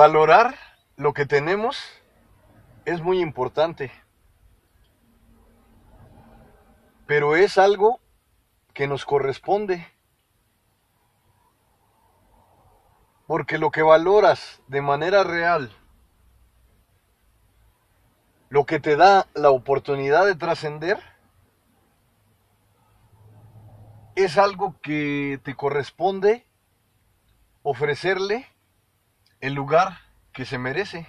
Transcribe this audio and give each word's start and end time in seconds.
Valorar 0.00 0.54
lo 0.96 1.12
que 1.12 1.26
tenemos 1.26 1.78
es 2.86 3.02
muy 3.02 3.20
importante, 3.20 3.92
pero 7.06 7.36
es 7.36 7.58
algo 7.58 8.00
que 8.72 8.86
nos 8.86 9.04
corresponde. 9.04 9.86
Porque 13.26 13.58
lo 13.58 13.70
que 13.70 13.82
valoras 13.82 14.62
de 14.68 14.80
manera 14.80 15.22
real, 15.22 15.70
lo 18.48 18.64
que 18.64 18.80
te 18.80 18.96
da 18.96 19.26
la 19.34 19.50
oportunidad 19.50 20.24
de 20.24 20.34
trascender, 20.34 20.98
es 24.14 24.38
algo 24.38 24.80
que 24.80 25.38
te 25.44 25.54
corresponde 25.54 26.46
ofrecerle 27.62 28.48
el 29.40 29.54
lugar 29.54 29.98
que 30.32 30.44
se 30.44 30.58
merece. 30.58 31.06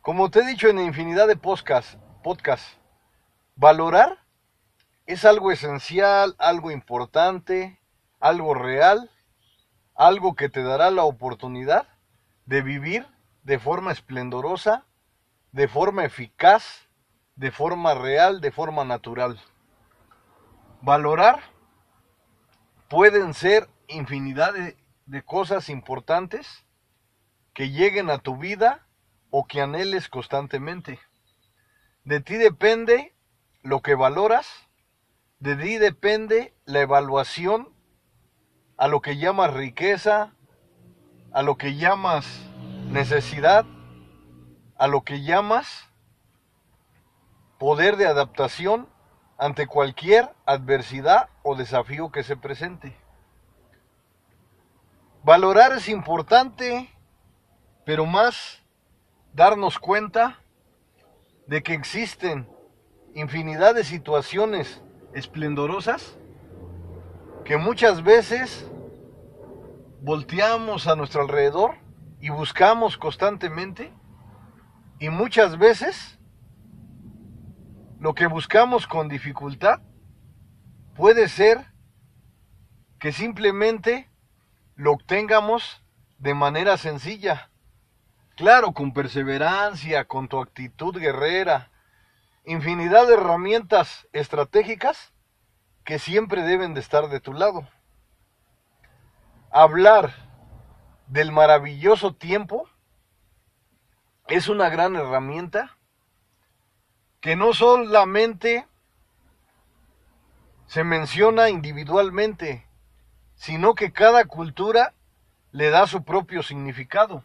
Como 0.00 0.30
te 0.30 0.40
he 0.40 0.46
dicho 0.46 0.68
en 0.68 0.80
infinidad 0.80 1.28
de 1.28 1.36
podcasts, 1.36 1.96
podcast, 2.22 2.64
valorar 3.54 4.18
es 5.06 5.24
algo 5.24 5.52
esencial, 5.52 6.34
algo 6.38 6.70
importante, 6.70 7.78
algo 8.18 8.54
real, 8.54 9.10
algo 9.94 10.34
que 10.34 10.48
te 10.48 10.62
dará 10.62 10.90
la 10.90 11.04
oportunidad 11.04 11.86
de 12.46 12.62
vivir 12.62 13.06
de 13.44 13.58
forma 13.58 13.92
esplendorosa, 13.92 14.84
de 15.52 15.68
forma 15.68 16.04
eficaz, 16.04 16.88
de 17.36 17.50
forma 17.50 17.94
real, 17.94 18.40
de 18.40 18.50
forma 18.50 18.84
natural. 18.84 19.40
Valorar 20.80 21.40
pueden 22.88 23.34
ser 23.34 23.68
infinidad 23.86 24.52
de, 24.52 24.76
de 25.12 25.22
cosas 25.22 25.68
importantes 25.68 26.64
que 27.52 27.68
lleguen 27.68 28.08
a 28.08 28.16
tu 28.16 28.38
vida 28.38 28.86
o 29.28 29.44
que 29.44 29.60
anheles 29.60 30.08
constantemente. 30.08 30.98
De 32.02 32.20
ti 32.20 32.36
depende 32.36 33.14
lo 33.62 33.82
que 33.82 33.94
valoras, 33.94 34.48
de 35.38 35.54
ti 35.56 35.76
depende 35.76 36.54
la 36.64 36.80
evaluación 36.80 37.68
a 38.78 38.88
lo 38.88 39.02
que 39.02 39.18
llamas 39.18 39.52
riqueza, 39.52 40.32
a 41.30 41.42
lo 41.42 41.58
que 41.58 41.76
llamas 41.76 42.26
necesidad, 42.88 43.66
a 44.78 44.86
lo 44.86 45.02
que 45.02 45.20
llamas 45.20 45.90
poder 47.58 47.98
de 47.98 48.06
adaptación 48.06 48.88
ante 49.36 49.66
cualquier 49.66 50.34
adversidad 50.46 51.28
o 51.42 51.54
desafío 51.54 52.10
que 52.10 52.22
se 52.22 52.34
presente. 52.34 53.01
Valorar 55.24 55.70
es 55.72 55.88
importante, 55.88 56.90
pero 57.84 58.06
más 58.06 58.60
darnos 59.32 59.78
cuenta 59.78 60.40
de 61.46 61.62
que 61.62 61.74
existen 61.74 62.48
infinidad 63.14 63.76
de 63.76 63.84
situaciones 63.84 64.82
esplendorosas 65.14 66.18
que 67.44 67.56
muchas 67.56 68.02
veces 68.02 68.68
volteamos 70.00 70.88
a 70.88 70.96
nuestro 70.96 71.22
alrededor 71.22 71.76
y 72.20 72.30
buscamos 72.30 72.96
constantemente 72.96 73.92
y 74.98 75.08
muchas 75.08 75.56
veces 75.56 76.18
lo 78.00 78.14
que 78.14 78.26
buscamos 78.26 78.88
con 78.88 79.08
dificultad 79.08 79.80
puede 80.96 81.28
ser 81.28 81.64
que 82.98 83.12
simplemente 83.12 84.11
lo 84.76 84.92
obtengamos 84.92 85.82
de 86.18 86.34
manera 86.34 86.76
sencilla. 86.76 87.50
Claro, 88.36 88.72
con 88.72 88.92
perseverancia, 88.92 90.06
con 90.06 90.28
tu 90.28 90.40
actitud 90.40 90.96
guerrera, 90.96 91.70
infinidad 92.44 93.06
de 93.06 93.14
herramientas 93.14 94.08
estratégicas 94.12 95.12
que 95.84 95.98
siempre 95.98 96.42
deben 96.42 96.74
de 96.74 96.80
estar 96.80 97.08
de 97.08 97.20
tu 97.20 97.32
lado. 97.32 97.68
Hablar 99.50 100.14
del 101.06 101.30
maravilloso 101.32 102.14
tiempo 102.14 102.68
es 104.28 104.48
una 104.48 104.70
gran 104.70 104.96
herramienta 104.96 105.76
que 107.20 107.36
no 107.36 107.52
solamente 107.52 108.66
se 110.66 110.84
menciona 110.84 111.50
individualmente, 111.50 112.66
sino 113.42 113.74
que 113.74 113.92
cada 113.92 114.24
cultura 114.26 114.94
le 115.50 115.70
da 115.70 115.88
su 115.88 116.04
propio 116.04 116.44
significado, 116.44 117.24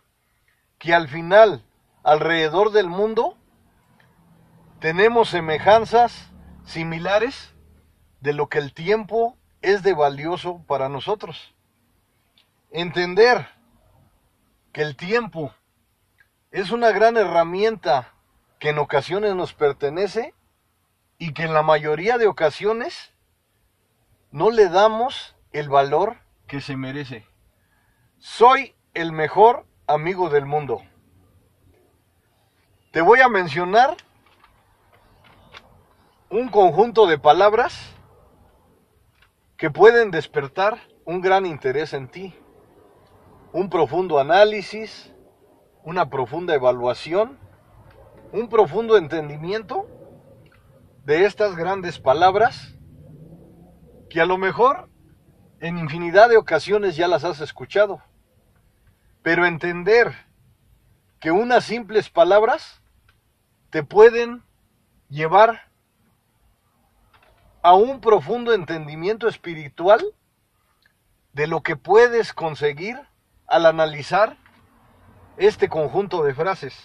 que 0.79 0.95
al 0.95 1.09
final, 1.09 1.63
alrededor 2.01 2.72
del 2.72 2.89
mundo, 2.89 3.38
tenemos 4.79 5.29
semejanzas 5.29 6.31
similares 6.66 7.53
de 8.19 8.33
lo 8.33 8.50
que 8.50 8.57
el 8.57 8.73
tiempo 8.73 9.38
es 9.61 9.83
de 9.83 9.94
valioso 9.94 10.63
para 10.66 10.89
nosotros. 10.89 11.53
Entender 12.72 13.49
que 14.73 14.81
el 14.81 14.95
tiempo 14.95 15.53
es 16.49 16.72
una 16.72 16.89
gran 16.89 17.16
herramienta 17.17 18.11
que 18.57 18.69
en 18.69 18.79
ocasiones 18.79 19.35
nos 19.35 19.53
pertenece 19.53 20.34
y 21.19 21.34
que 21.34 21.44
en 21.44 21.53
la 21.53 21.61
mayoría 21.61 22.17
de 22.17 22.25
ocasiones 22.25 23.13
no 24.31 24.49
le 24.49 24.67
damos 24.69 25.37
el 25.59 25.69
valor 25.69 26.18
que 26.45 26.62
se 26.62 26.78
merece. 26.78 27.25
Soy 28.19 28.75
el 28.94 29.12
mejor 29.12 29.66
amigo 29.88 30.29
del 30.29 30.45
mundo. 30.45 30.84
Te 32.91 33.01
voy 33.01 33.22
a 33.22 33.28
mencionar 33.28 33.97
un 36.29 36.50
conjunto 36.50 37.07
de 37.07 37.17
palabras 37.17 37.96
que 39.57 39.72
pueden 39.72 40.12
despertar 40.12 40.78
un 41.06 41.22
gran 41.22 41.47
interés 41.47 41.94
en 41.94 42.07
ti, 42.07 42.35
un 43.51 43.69
profundo 43.72 44.19
análisis, 44.19 45.12
una 45.84 46.09
profunda 46.12 46.53
evaluación, 46.53 47.40
un 48.31 48.47
profundo 48.47 48.96
entendimiento 48.96 49.88
de 51.03 51.25
estas 51.25 51.56
grandes 51.56 51.97
palabras 51.97 52.75
que 54.09 54.22
a 54.22 54.25
lo 54.25 54.38
mejor 54.38 54.90
en 55.59 55.78
infinidad 55.78 56.29
de 56.29 56.38
ocasiones 56.38 56.95
ya 56.95 57.07
las 57.07 57.23
has 57.23 57.41
escuchado. 57.41 58.01
Pero 59.23 59.45
entender 59.45 60.13
que 61.19 61.31
unas 61.31 61.66
simples 61.66 62.09
palabras 62.09 62.81
te 63.69 63.84
pueden 63.84 64.44
llevar 65.09 65.69
a 67.62 67.73
un 67.73 68.00
profundo 68.00 68.53
entendimiento 68.53 69.28
espiritual 69.28 70.03
de 71.34 71.47
lo 71.47 71.62
que 71.62 71.75
puedes 71.75 72.34
conseguir 72.34 73.00
al 73.47 73.66
analizar 73.66 74.38
este 75.38 75.69
conjunto 75.69 76.23
de 76.23 76.34
frases. 76.34 76.75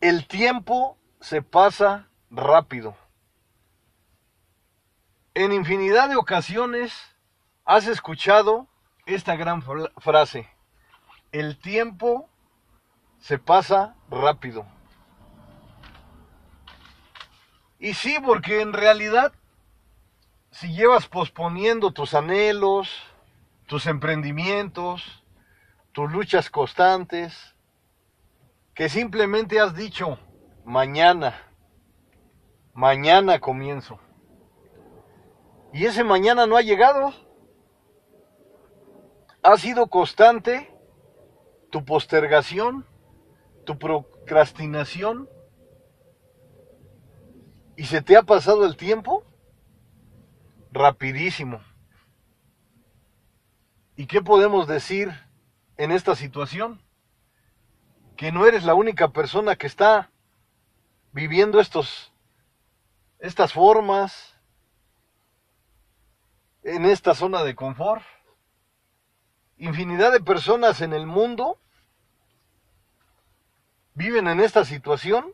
El 0.00 0.26
tiempo 0.26 0.96
se 1.20 1.42
pasa 1.42 2.08
rápido. 2.30 2.96
En 5.34 5.50
infinidad 5.50 6.10
de 6.10 6.16
ocasiones 6.16 6.92
has 7.64 7.86
escuchado 7.86 8.68
esta 9.06 9.34
gran 9.34 9.62
frase. 9.96 10.46
El 11.32 11.58
tiempo 11.58 12.28
se 13.18 13.38
pasa 13.38 13.96
rápido. 14.10 14.66
Y 17.78 17.94
sí, 17.94 18.18
porque 18.22 18.60
en 18.60 18.74
realidad, 18.74 19.32
si 20.50 20.74
llevas 20.74 21.08
posponiendo 21.08 21.92
tus 21.92 22.12
anhelos, 22.12 22.90
tus 23.66 23.86
emprendimientos, 23.86 25.24
tus 25.92 26.12
luchas 26.12 26.50
constantes, 26.50 27.54
que 28.74 28.90
simplemente 28.90 29.60
has 29.60 29.74
dicho, 29.74 30.18
mañana, 30.66 31.40
mañana 32.74 33.40
comienzo 33.40 33.98
y 35.72 35.86
ese 35.86 36.04
mañana 36.04 36.46
no 36.46 36.56
ha 36.56 36.62
llegado. 36.62 37.12
Ha 39.42 39.56
sido 39.56 39.88
constante 39.88 40.70
tu 41.70 41.84
postergación, 41.84 42.86
tu 43.64 43.78
procrastinación, 43.78 45.28
y 47.76 47.84
se 47.84 48.02
te 48.02 48.16
ha 48.16 48.22
pasado 48.22 48.64
el 48.66 48.76
tiempo 48.76 49.24
rapidísimo. 50.70 51.60
¿Y 53.96 54.06
qué 54.06 54.22
podemos 54.22 54.68
decir 54.68 55.10
en 55.76 55.90
esta 55.90 56.14
situación? 56.14 56.82
Que 58.16 58.30
no 58.30 58.46
eres 58.46 58.64
la 58.64 58.74
única 58.74 59.08
persona 59.08 59.56
que 59.56 59.66
está 59.66 60.10
viviendo 61.12 61.60
estos 61.60 62.12
estas 63.18 63.52
formas, 63.52 64.31
en 66.62 66.84
esta 66.86 67.14
zona 67.14 67.42
de 67.44 67.54
confort. 67.54 68.02
Infinidad 69.56 70.12
de 70.12 70.20
personas 70.20 70.80
en 70.80 70.92
el 70.92 71.06
mundo 71.06 71.58
viven 73.94 74.26
en 74.28 74.40
esta 74.40 74.64
situación 74.64 75.32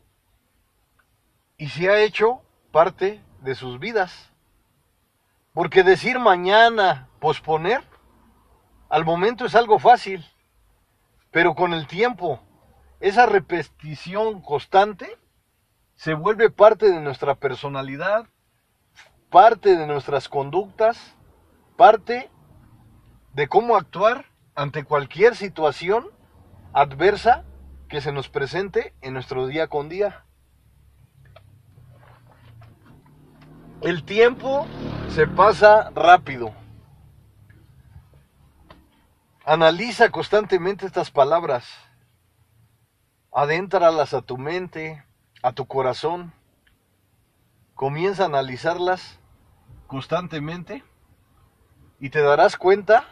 y 1.57 1.69
se 1.69 1.89
ha 1.89 2.01
hecho 2.01 2.43
parte 2.73 3.23
de 3.41 3.55
sus 3.55 3.79
vidas. 3.79 4.31
Porque 5.53 5.83
decir 5.83 6.19
mañana, 6.19 7.09
posponer, 7.21 7.83
al 8.89 9.05
momento 9.05 9.45
es 9.45 9.55
algo 9.55 9.79
fácil, 9.79 10.25
pero 11.31 11.55
con 11.55 11.75
el 11.75 11.87
tiempo, 11.87 12.41
esa 13.01 13.27
repetición 13.27 14.41
constante 14.41 15.19
se 15.95 16.15
vuelve 16.15 16.51
parte 16.51 16.91
de 16.91 17.01
nuestra 17.01 17.35
personalidad, 17.35 18.27
parte 19.31 19.77
de 19.77 19.87
nuestras 19.87 20.29
conductas, 20.29 21.17
parte 21.79 22.29
de 23.35 23.49
cómo 23.49 23.77
actuar 23.77 24.27
ante 24.57 24.83
cualquier 24.83 25.37
situación 25.37 26.11
adversa 26.73 27.45
que 27.89 28.01
se 28.01 28.11
nos 28.11 28.29
presente 28.29 28.97
en 29.01 29.15
nuestro 29.15 29.47
día 29.47 29.69
con 29.69 29.89
día. 29.89 30.25
El 33.81 34.03
tiempo 34.03 34.67
se 35.11 35.29
pasa 35.29 35.91
rápido. 35.95 36.53
Analiza 39.45 40.11
constantemente 40.11 40.85
estas 40.85 41.13
palabras. 41.13 41.65
Adéntralas 43.33 44.15
a 44.15 44.23
tu 44.23 44.37
mente, 44.37 45.05
a 45.45 45.53
tu 45.53 45.67
corazón. 45.67 46.33
Comienza 47.77 48.25
a 48.25 48.27
analizarlas 48.27 49.21
constantemente 49.87 50.83
y 52.01 52.11
te 52.11 52.23
darás 52.23 52.57
cuenta 52.57 53.05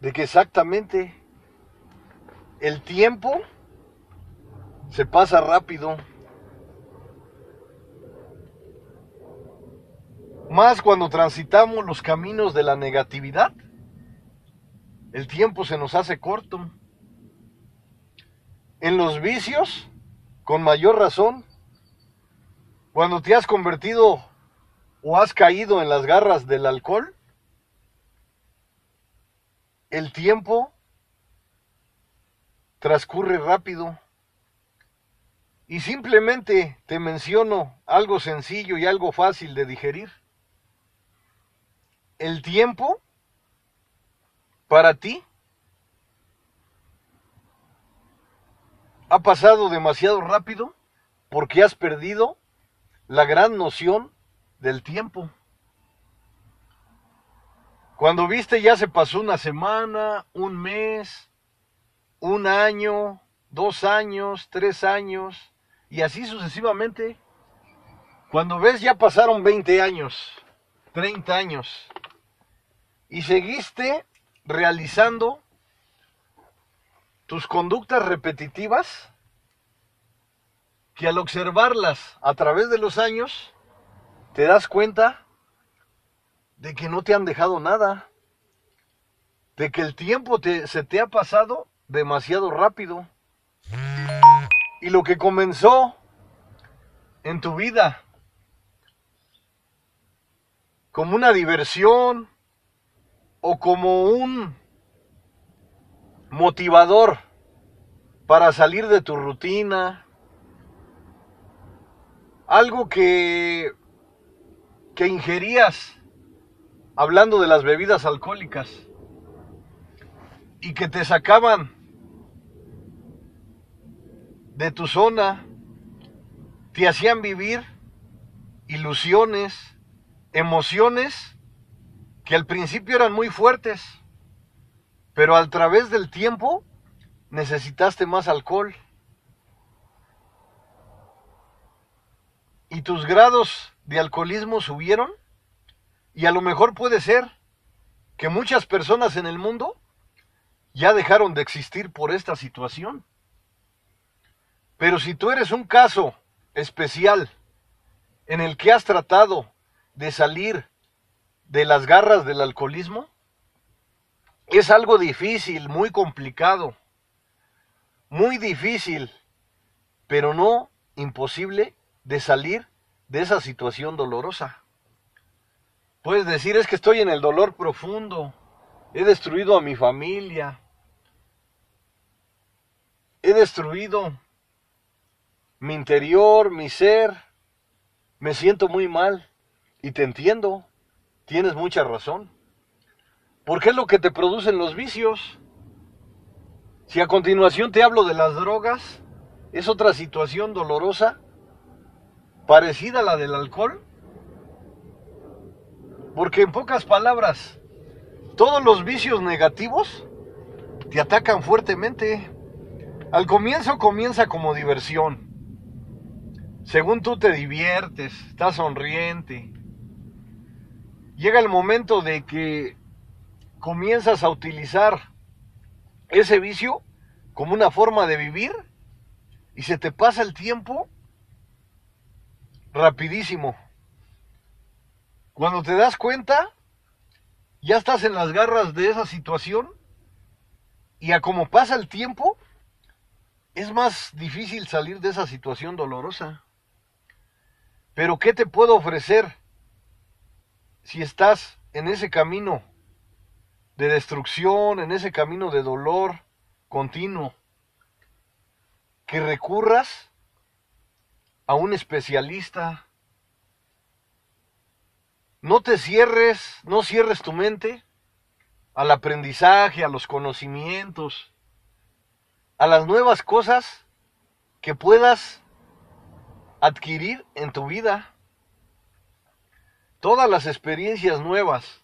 de 0.00 0.12
que 0.12 0.22
exactamente 0.22 1.14
el 2.60 2.82
tiempo 2.82 3.40
se 4.90 5.06
pasa 5.06 5.40
rápido. 5.40 5.96
Más 10.50 10.80
cuando 10.80 11.08
transitamos 11.08 11.84
los 11.84 12.02
caminos 12.02 12.54
de 12.54 12.62
la 12.62 12.76
negatividad, 12.76 13.52
el 15.12 15.26
tiempo 15.26 15.64
se 15.64 15.78
nos 15.78 15.94
hace 15.94 16.18
corto. 16.18 16.70
En 18.80 18.96
los 18.96 19.20
vicios, 19.20 19.88
con 20.44 20.62
mayor 20.62 20.98
razón, 20.98 21.44
cuando 22.92 23.20
te 23.20 23.34
has 23.34 23.46
convertido 23.46 24.24
o 25.02 25.18
has 25.18 25.34
caído 25.34 25.82
en 25.82 25.88
las 25.88 26.06
garras 26.06 26.46
del 26.46 26.66
alcohol, 26.66 27.15
el 29.90 30.12
tiempo 30.12 30.72
transcurre 32.78 33.38
rápido. 33.38 33.98
Y 35.68 35.80
simplemente 35.80 36.78
te 36.86 36.98
menciono 36.98 37.74
algo 37.86 38.20
sencillo 38.20 38.78
y 38.78 38.86
algo 38.86 39.10
fácil 39.10 39.54
de 39.54 39.66
digerir. 39.66 40.12
El 42.18 42.42
tiempo 42.42 43.02
para 44.68 44.94
ti 44.94 45.22
ha 49.08 49.18
pasado 49.20 49.68
demasiado 49.68 50.20
rápido 50.20 50.74
porque 51.28 51.62
has 51.62 51.74
perdido 51.74 52.38
la 53.08 53.24
gran 53.24 53.56
noción 53.56 54.12
del 54.58 54.82
tiempo. 54.82 55.30
Cuando 57.96 58.28
viste 58.28 58.60
ya 58.60 58.76
se 58.76 58.88
pasó 58.88 59.20
una 59.20 59.38
semana, 59.38 60.26
un 60.34 60.54
mes, 60.54 61.30
un 62.20 62.46
año, 62.46 63.22
dos 63.50 63.84
años, 63.84 64.48
tres 64.50 64.84
años, 64.84 65.54
y 65.88 66.02
así 66.02 66.26
sucesivamente. 66.26 67.18
Cuando 68.30 68.58
ves 68.58 68.82
ya 68.82 68.96
pasaron 68.96 69.42
20 69.42 69.80
años, 69.80 70.30
30 70.92 71.34
años, 71.34 71.88
y 73.08 73.22
seguiste 73.22 74.04
realizando 74.44 75.42
tus 77.24 77.46
conductas 77.46 78.04
repetitivas 78.04 79.10
que 80.94 81.08
al 81.08 81.16
observarlas 81.16 82.18
a 82.20 82.34
través 82.34 82.68
de 82.68 82.78
los 82.78 82.98
años, 82.98 83.54
te 84.34 84.42
das 84.44 84.68
cuenta 84.68 85.25
de 86.56 86.74
que 86.74 86.88
no 86.88 87.02
te 87.02 87.14
han 87.14 87.24
dejado 87.24 87.60
nada, 87.60 88.08
de 89.56 89.70
que 89.70 89.82
el 89.82 89.94
tiempo 89.94 90.40
te, 90.40 90.66
se 90.66 90.84
te 90.84 91.00
ha 91.00 91.06
pasado 91.06 91.68
demasiado 91.88 92.50
rápido. 92.50 93.08
Y 94.80 94.90
lo 94.90 95.02
que 95.02 95.16
comenzó 95.16 95.96
en 97.22 97.40
tu 97.40 97.56
vida 97.56 98.02
como 100.96 101.14
una 101.14 101.32
diversión 101.32 102.30
o 103.42 103.58
como 103.58 104.04
un 104.04 104.56
motivador 106.30 107.18
para 108.26 108.50
salir 108.52 108.88
de 108.88 109.02
tu 109.02 109.14
rutina, 109.14 110.06
algo 112.46 112.88
que, 112.88 113.72
que 114.94 115.06
ingerías 115.06 115.96
hablando 116.96 117.40
de 117.40 117.46
las 117.46 117.62
bebidas 117.62 118.06
alcohólicas 118.06 118.70
y 120.60 120.72
que 120.72 120.88
te 120.88 121.04
sacaban 121.04 121.74
de 124.54 124.70
tu 124.72 124.86
zona, 124.86 125.44
te 126.72 126.88
hacían 126.88 127.20
vivir 127.20 127.62
ilusiones, 128.66 129.76
emociones 130.32 131.36
que 132.24 132.34
al 132.34 132.46
principio 132.46 132.96
eran 132.96 133.12
muy 133.12 133.28
fuertes, 133.28 133.84
pero 135.12 135.36
a 135.36 135.48
través 135.50 135.90
del 135.90 136.10
tiempo 136.10 136.64
necesitaste 137.28 138.06
más 138.06 138.26
alcohol. 138.26 138.74
Y 142.70 142.82
tus 142.82 143.06
grados 143.06 143.74
de 143.84 144.00
alcoholismo 144.00 144.60
subieron 144.62 145.10
y 146.16 146.24
a 146.24 146.32
lo 146.32 146.40
mejor 146.40 146.72
puede 146.72 147.02
ser 147.02 147.30
que 148.16 148.30
muchas 148.30 148.64
personas 148.64 149.16
en 149.16 149.26
el 149.26 149.38
mundo 149.38 149.78
ya 150.72 150.94
dejaron 150.94 151.34
de 151.34 151.42
existir 151.42 151.92
por 151.92 152.10
esta 152.10 152.36
situación. 152.36 153.04
Pero 154.78 154.98
si 154.98 155.14
tú 155.14 155.30
eres 155.30 155.52
un 155.52 155.64
caso 155.64 156.14
especial 156.54 157.30
en 158.24 158.40
el 158.40 158.56
que 158.56 158.72
has 158.72 158.84
tratado 158.84 159.52
de 159.94 160.10
salir 160.10 160.66
de 161.44 161.66
las 161.66 161.84
garras 161.84 162.24
del 162.24 162.40
alcoholismo, 162.40 163.10
es 164.46 164.70
algo 164.70 164.96
difícil, 164.96 165.68
muy 165.68 165.90
complicado, 165.90 166.78
muy 168.08 168.38
difícil, 168.38 169.12
pero 170.06 170.32
no 170.32 170.70
imposible 170.94 171.76
de 172.04 172.20
salir 172.20 172.68
de 173.08 173.20
esa 173.20 173.42
situación 173.42 173.98
dolorosa. 173.98 174.65
Puedes 176.06 176.24
decir, 176.24 176.56
es 176.56 176.68
que 176.68 176.76
estoy 176.76 177.00
en 177.00 177.08
el 177.08 177.20
dolor 177.20 177.56
profundo, 177.56 178.32
he 178.94 179.02
destruido 179.02 179.56
a 179.56 179.60
mi 179.60 179.74
familia, 179.74 180.60
he 183.22 183.32
destruido 183.34 184.16
mi 185.58 185.74
interior, 185.74 186.52
mi 186.52 186.68
ser, 186.68 187.12
me 188.20 188.34
siento 188.34 188.68
muy 188.68 188.86
mal. 188.86 189.28
Y 189.82 189.90
te 189.90 190.04
entiendo, 190.04 190.64
tienes 191.24 191.56
mucha 191.56 191.82
razón. 191.82 192.30
Porque 193.44 193.70
es 193.70 193.74
lo 193.74 193.88
que 193.88 193.98
te 193.98 194.12
producen 194.12 194.58
los 194.58 194.76
vicios. 194.76 195.40
Si 196.86 197.00
a 197.00 197.08
continuación 197.08 197.72
te 197.72 197.82
hablo 197.82 198.04
de 198.04 198.14
las 198.14 198.32
drogas, 198.36 199.02
es 199.52 199.66
otra 199.68 199.92
situación 199.92 200.54
dolorosa, 200.54 201.18
parecida 202.46 203.00
a 203.00 203.02
la 203.02 203.16
del 203.16 203.34
alcohol, 203.34 203.84
porque 206.16 206.40
en 206.40 206.50
pocas 206.50 206.86
palabras, 206.86 207.60
todos 208.38 208.64
los 208.64 208.86
vicios 208.86 209.20
negativos 209.20 210.06
te 210.90 210.98
atacan 210.98 211.42
fuertemente. 211.42 212.30
Al 213.12 213.26
comienzo 213.26 213.76
comienza 213.76 214.26
como 214.26 214.54
diversión. 214.54 215.28
Según 216.64 217.02
tú 217.02 217.18
te 217.18 217.32
diviertes, 217.32 218.18
estás 218.28 218.56
sonriente. 218.56 219.52
Llega 221.16 221.38
el 221.38 221.50
momento 221.50 222.00
de 222.00 222.24
que 222.24 222.78
comienzas 223.58 224.22
a 224.22 224.30
utilizar 224.30 225.10
ese 226.08 226.40
vicio 226.40 226.80
como 227.34 227.52
una 227.52 227.70
forma 227.70 228.06
de 228.06 228.16
vivir 228.16 228.52
y 229.54 229.64
se 229.64 229.76
te 229.76 229.92
pasa 229.92 230.22
el 230.22 230.32
tiempo 230.32 230.88
rapidísimo. 232.72 233.54
Cuando 235.36 235.62
te 235.62 235.74
das 235.74 235.98
cuenta, 235.98 236.54
ya 237.60 237.76
estás 237.76 238.04
en 238.04 238.14
las 238.14 238.32
garras 238.32 238.72
de 238.72 238.88
esa 238.88 239.04
situación 239.04 239.68
Y 240.98 241.12
a 241.12 241.20
como 241.20 241.50
pasa 241.50 241.74
el 241.74 241.90
tiempo, 241.90 242.38
es 243.54 243.70
más 243.70 244.16
difícil 244.16 244.66
salir 244.66 244.98
de 245.00 245.10
esa 245.10 245.26
situación 245.26 245.76
dolorosa. 245.76 246.42
Pero 247.92 248.18
¿qué 248.18 248.32
te 248.32 248.46
puedo 248.46 248.76
ofrecer 248.76 249.36
si 250.84 251.02
estás 251.02 251.58
en 251.74 251.88
ese 251.88 252.08
camino 252.08 252.62
de 253.76 253.88
destrucción, 253.88 254.80
en 254.80 254.90
ese 254.90 255.12
camino 255.12 255.50
de 255.50 255.62
dolor 255.62 256.22
continuo? 256.70 257.34
Que 259.04 259.20
recurras 259.20 260.10
a 261.46 261.56
un 261.56 261.74
especialista. 261.74 262.85
No 265.40 265.60
te 265.60 265.78
cierres, 265.78 266.56
no 266.64 266.82
cierres 266.82 267.22
tu 267.22 267.32
mente 267.32 267.84
al 268.74 268.90
aprendizaje, 268.90 269.84
a 269.84 269.88
los 269.88 270.06
conocimientos, 270.06 271.32
a 272.58 272.66
las 272.66 272.86
nuevas 272.86 273.22
cosas 273.22 273.86
que 274.60 274.74
puedas 274.74 275.42
adquirir 276.60 277.24
en 277.34 277.52
tu 277.52 277.66
vida. 277.66 278.14
Todas 280.00 280.28
las 280.28 280.46
experiencias 280.46 281.20
nuevas, 281.20 281.82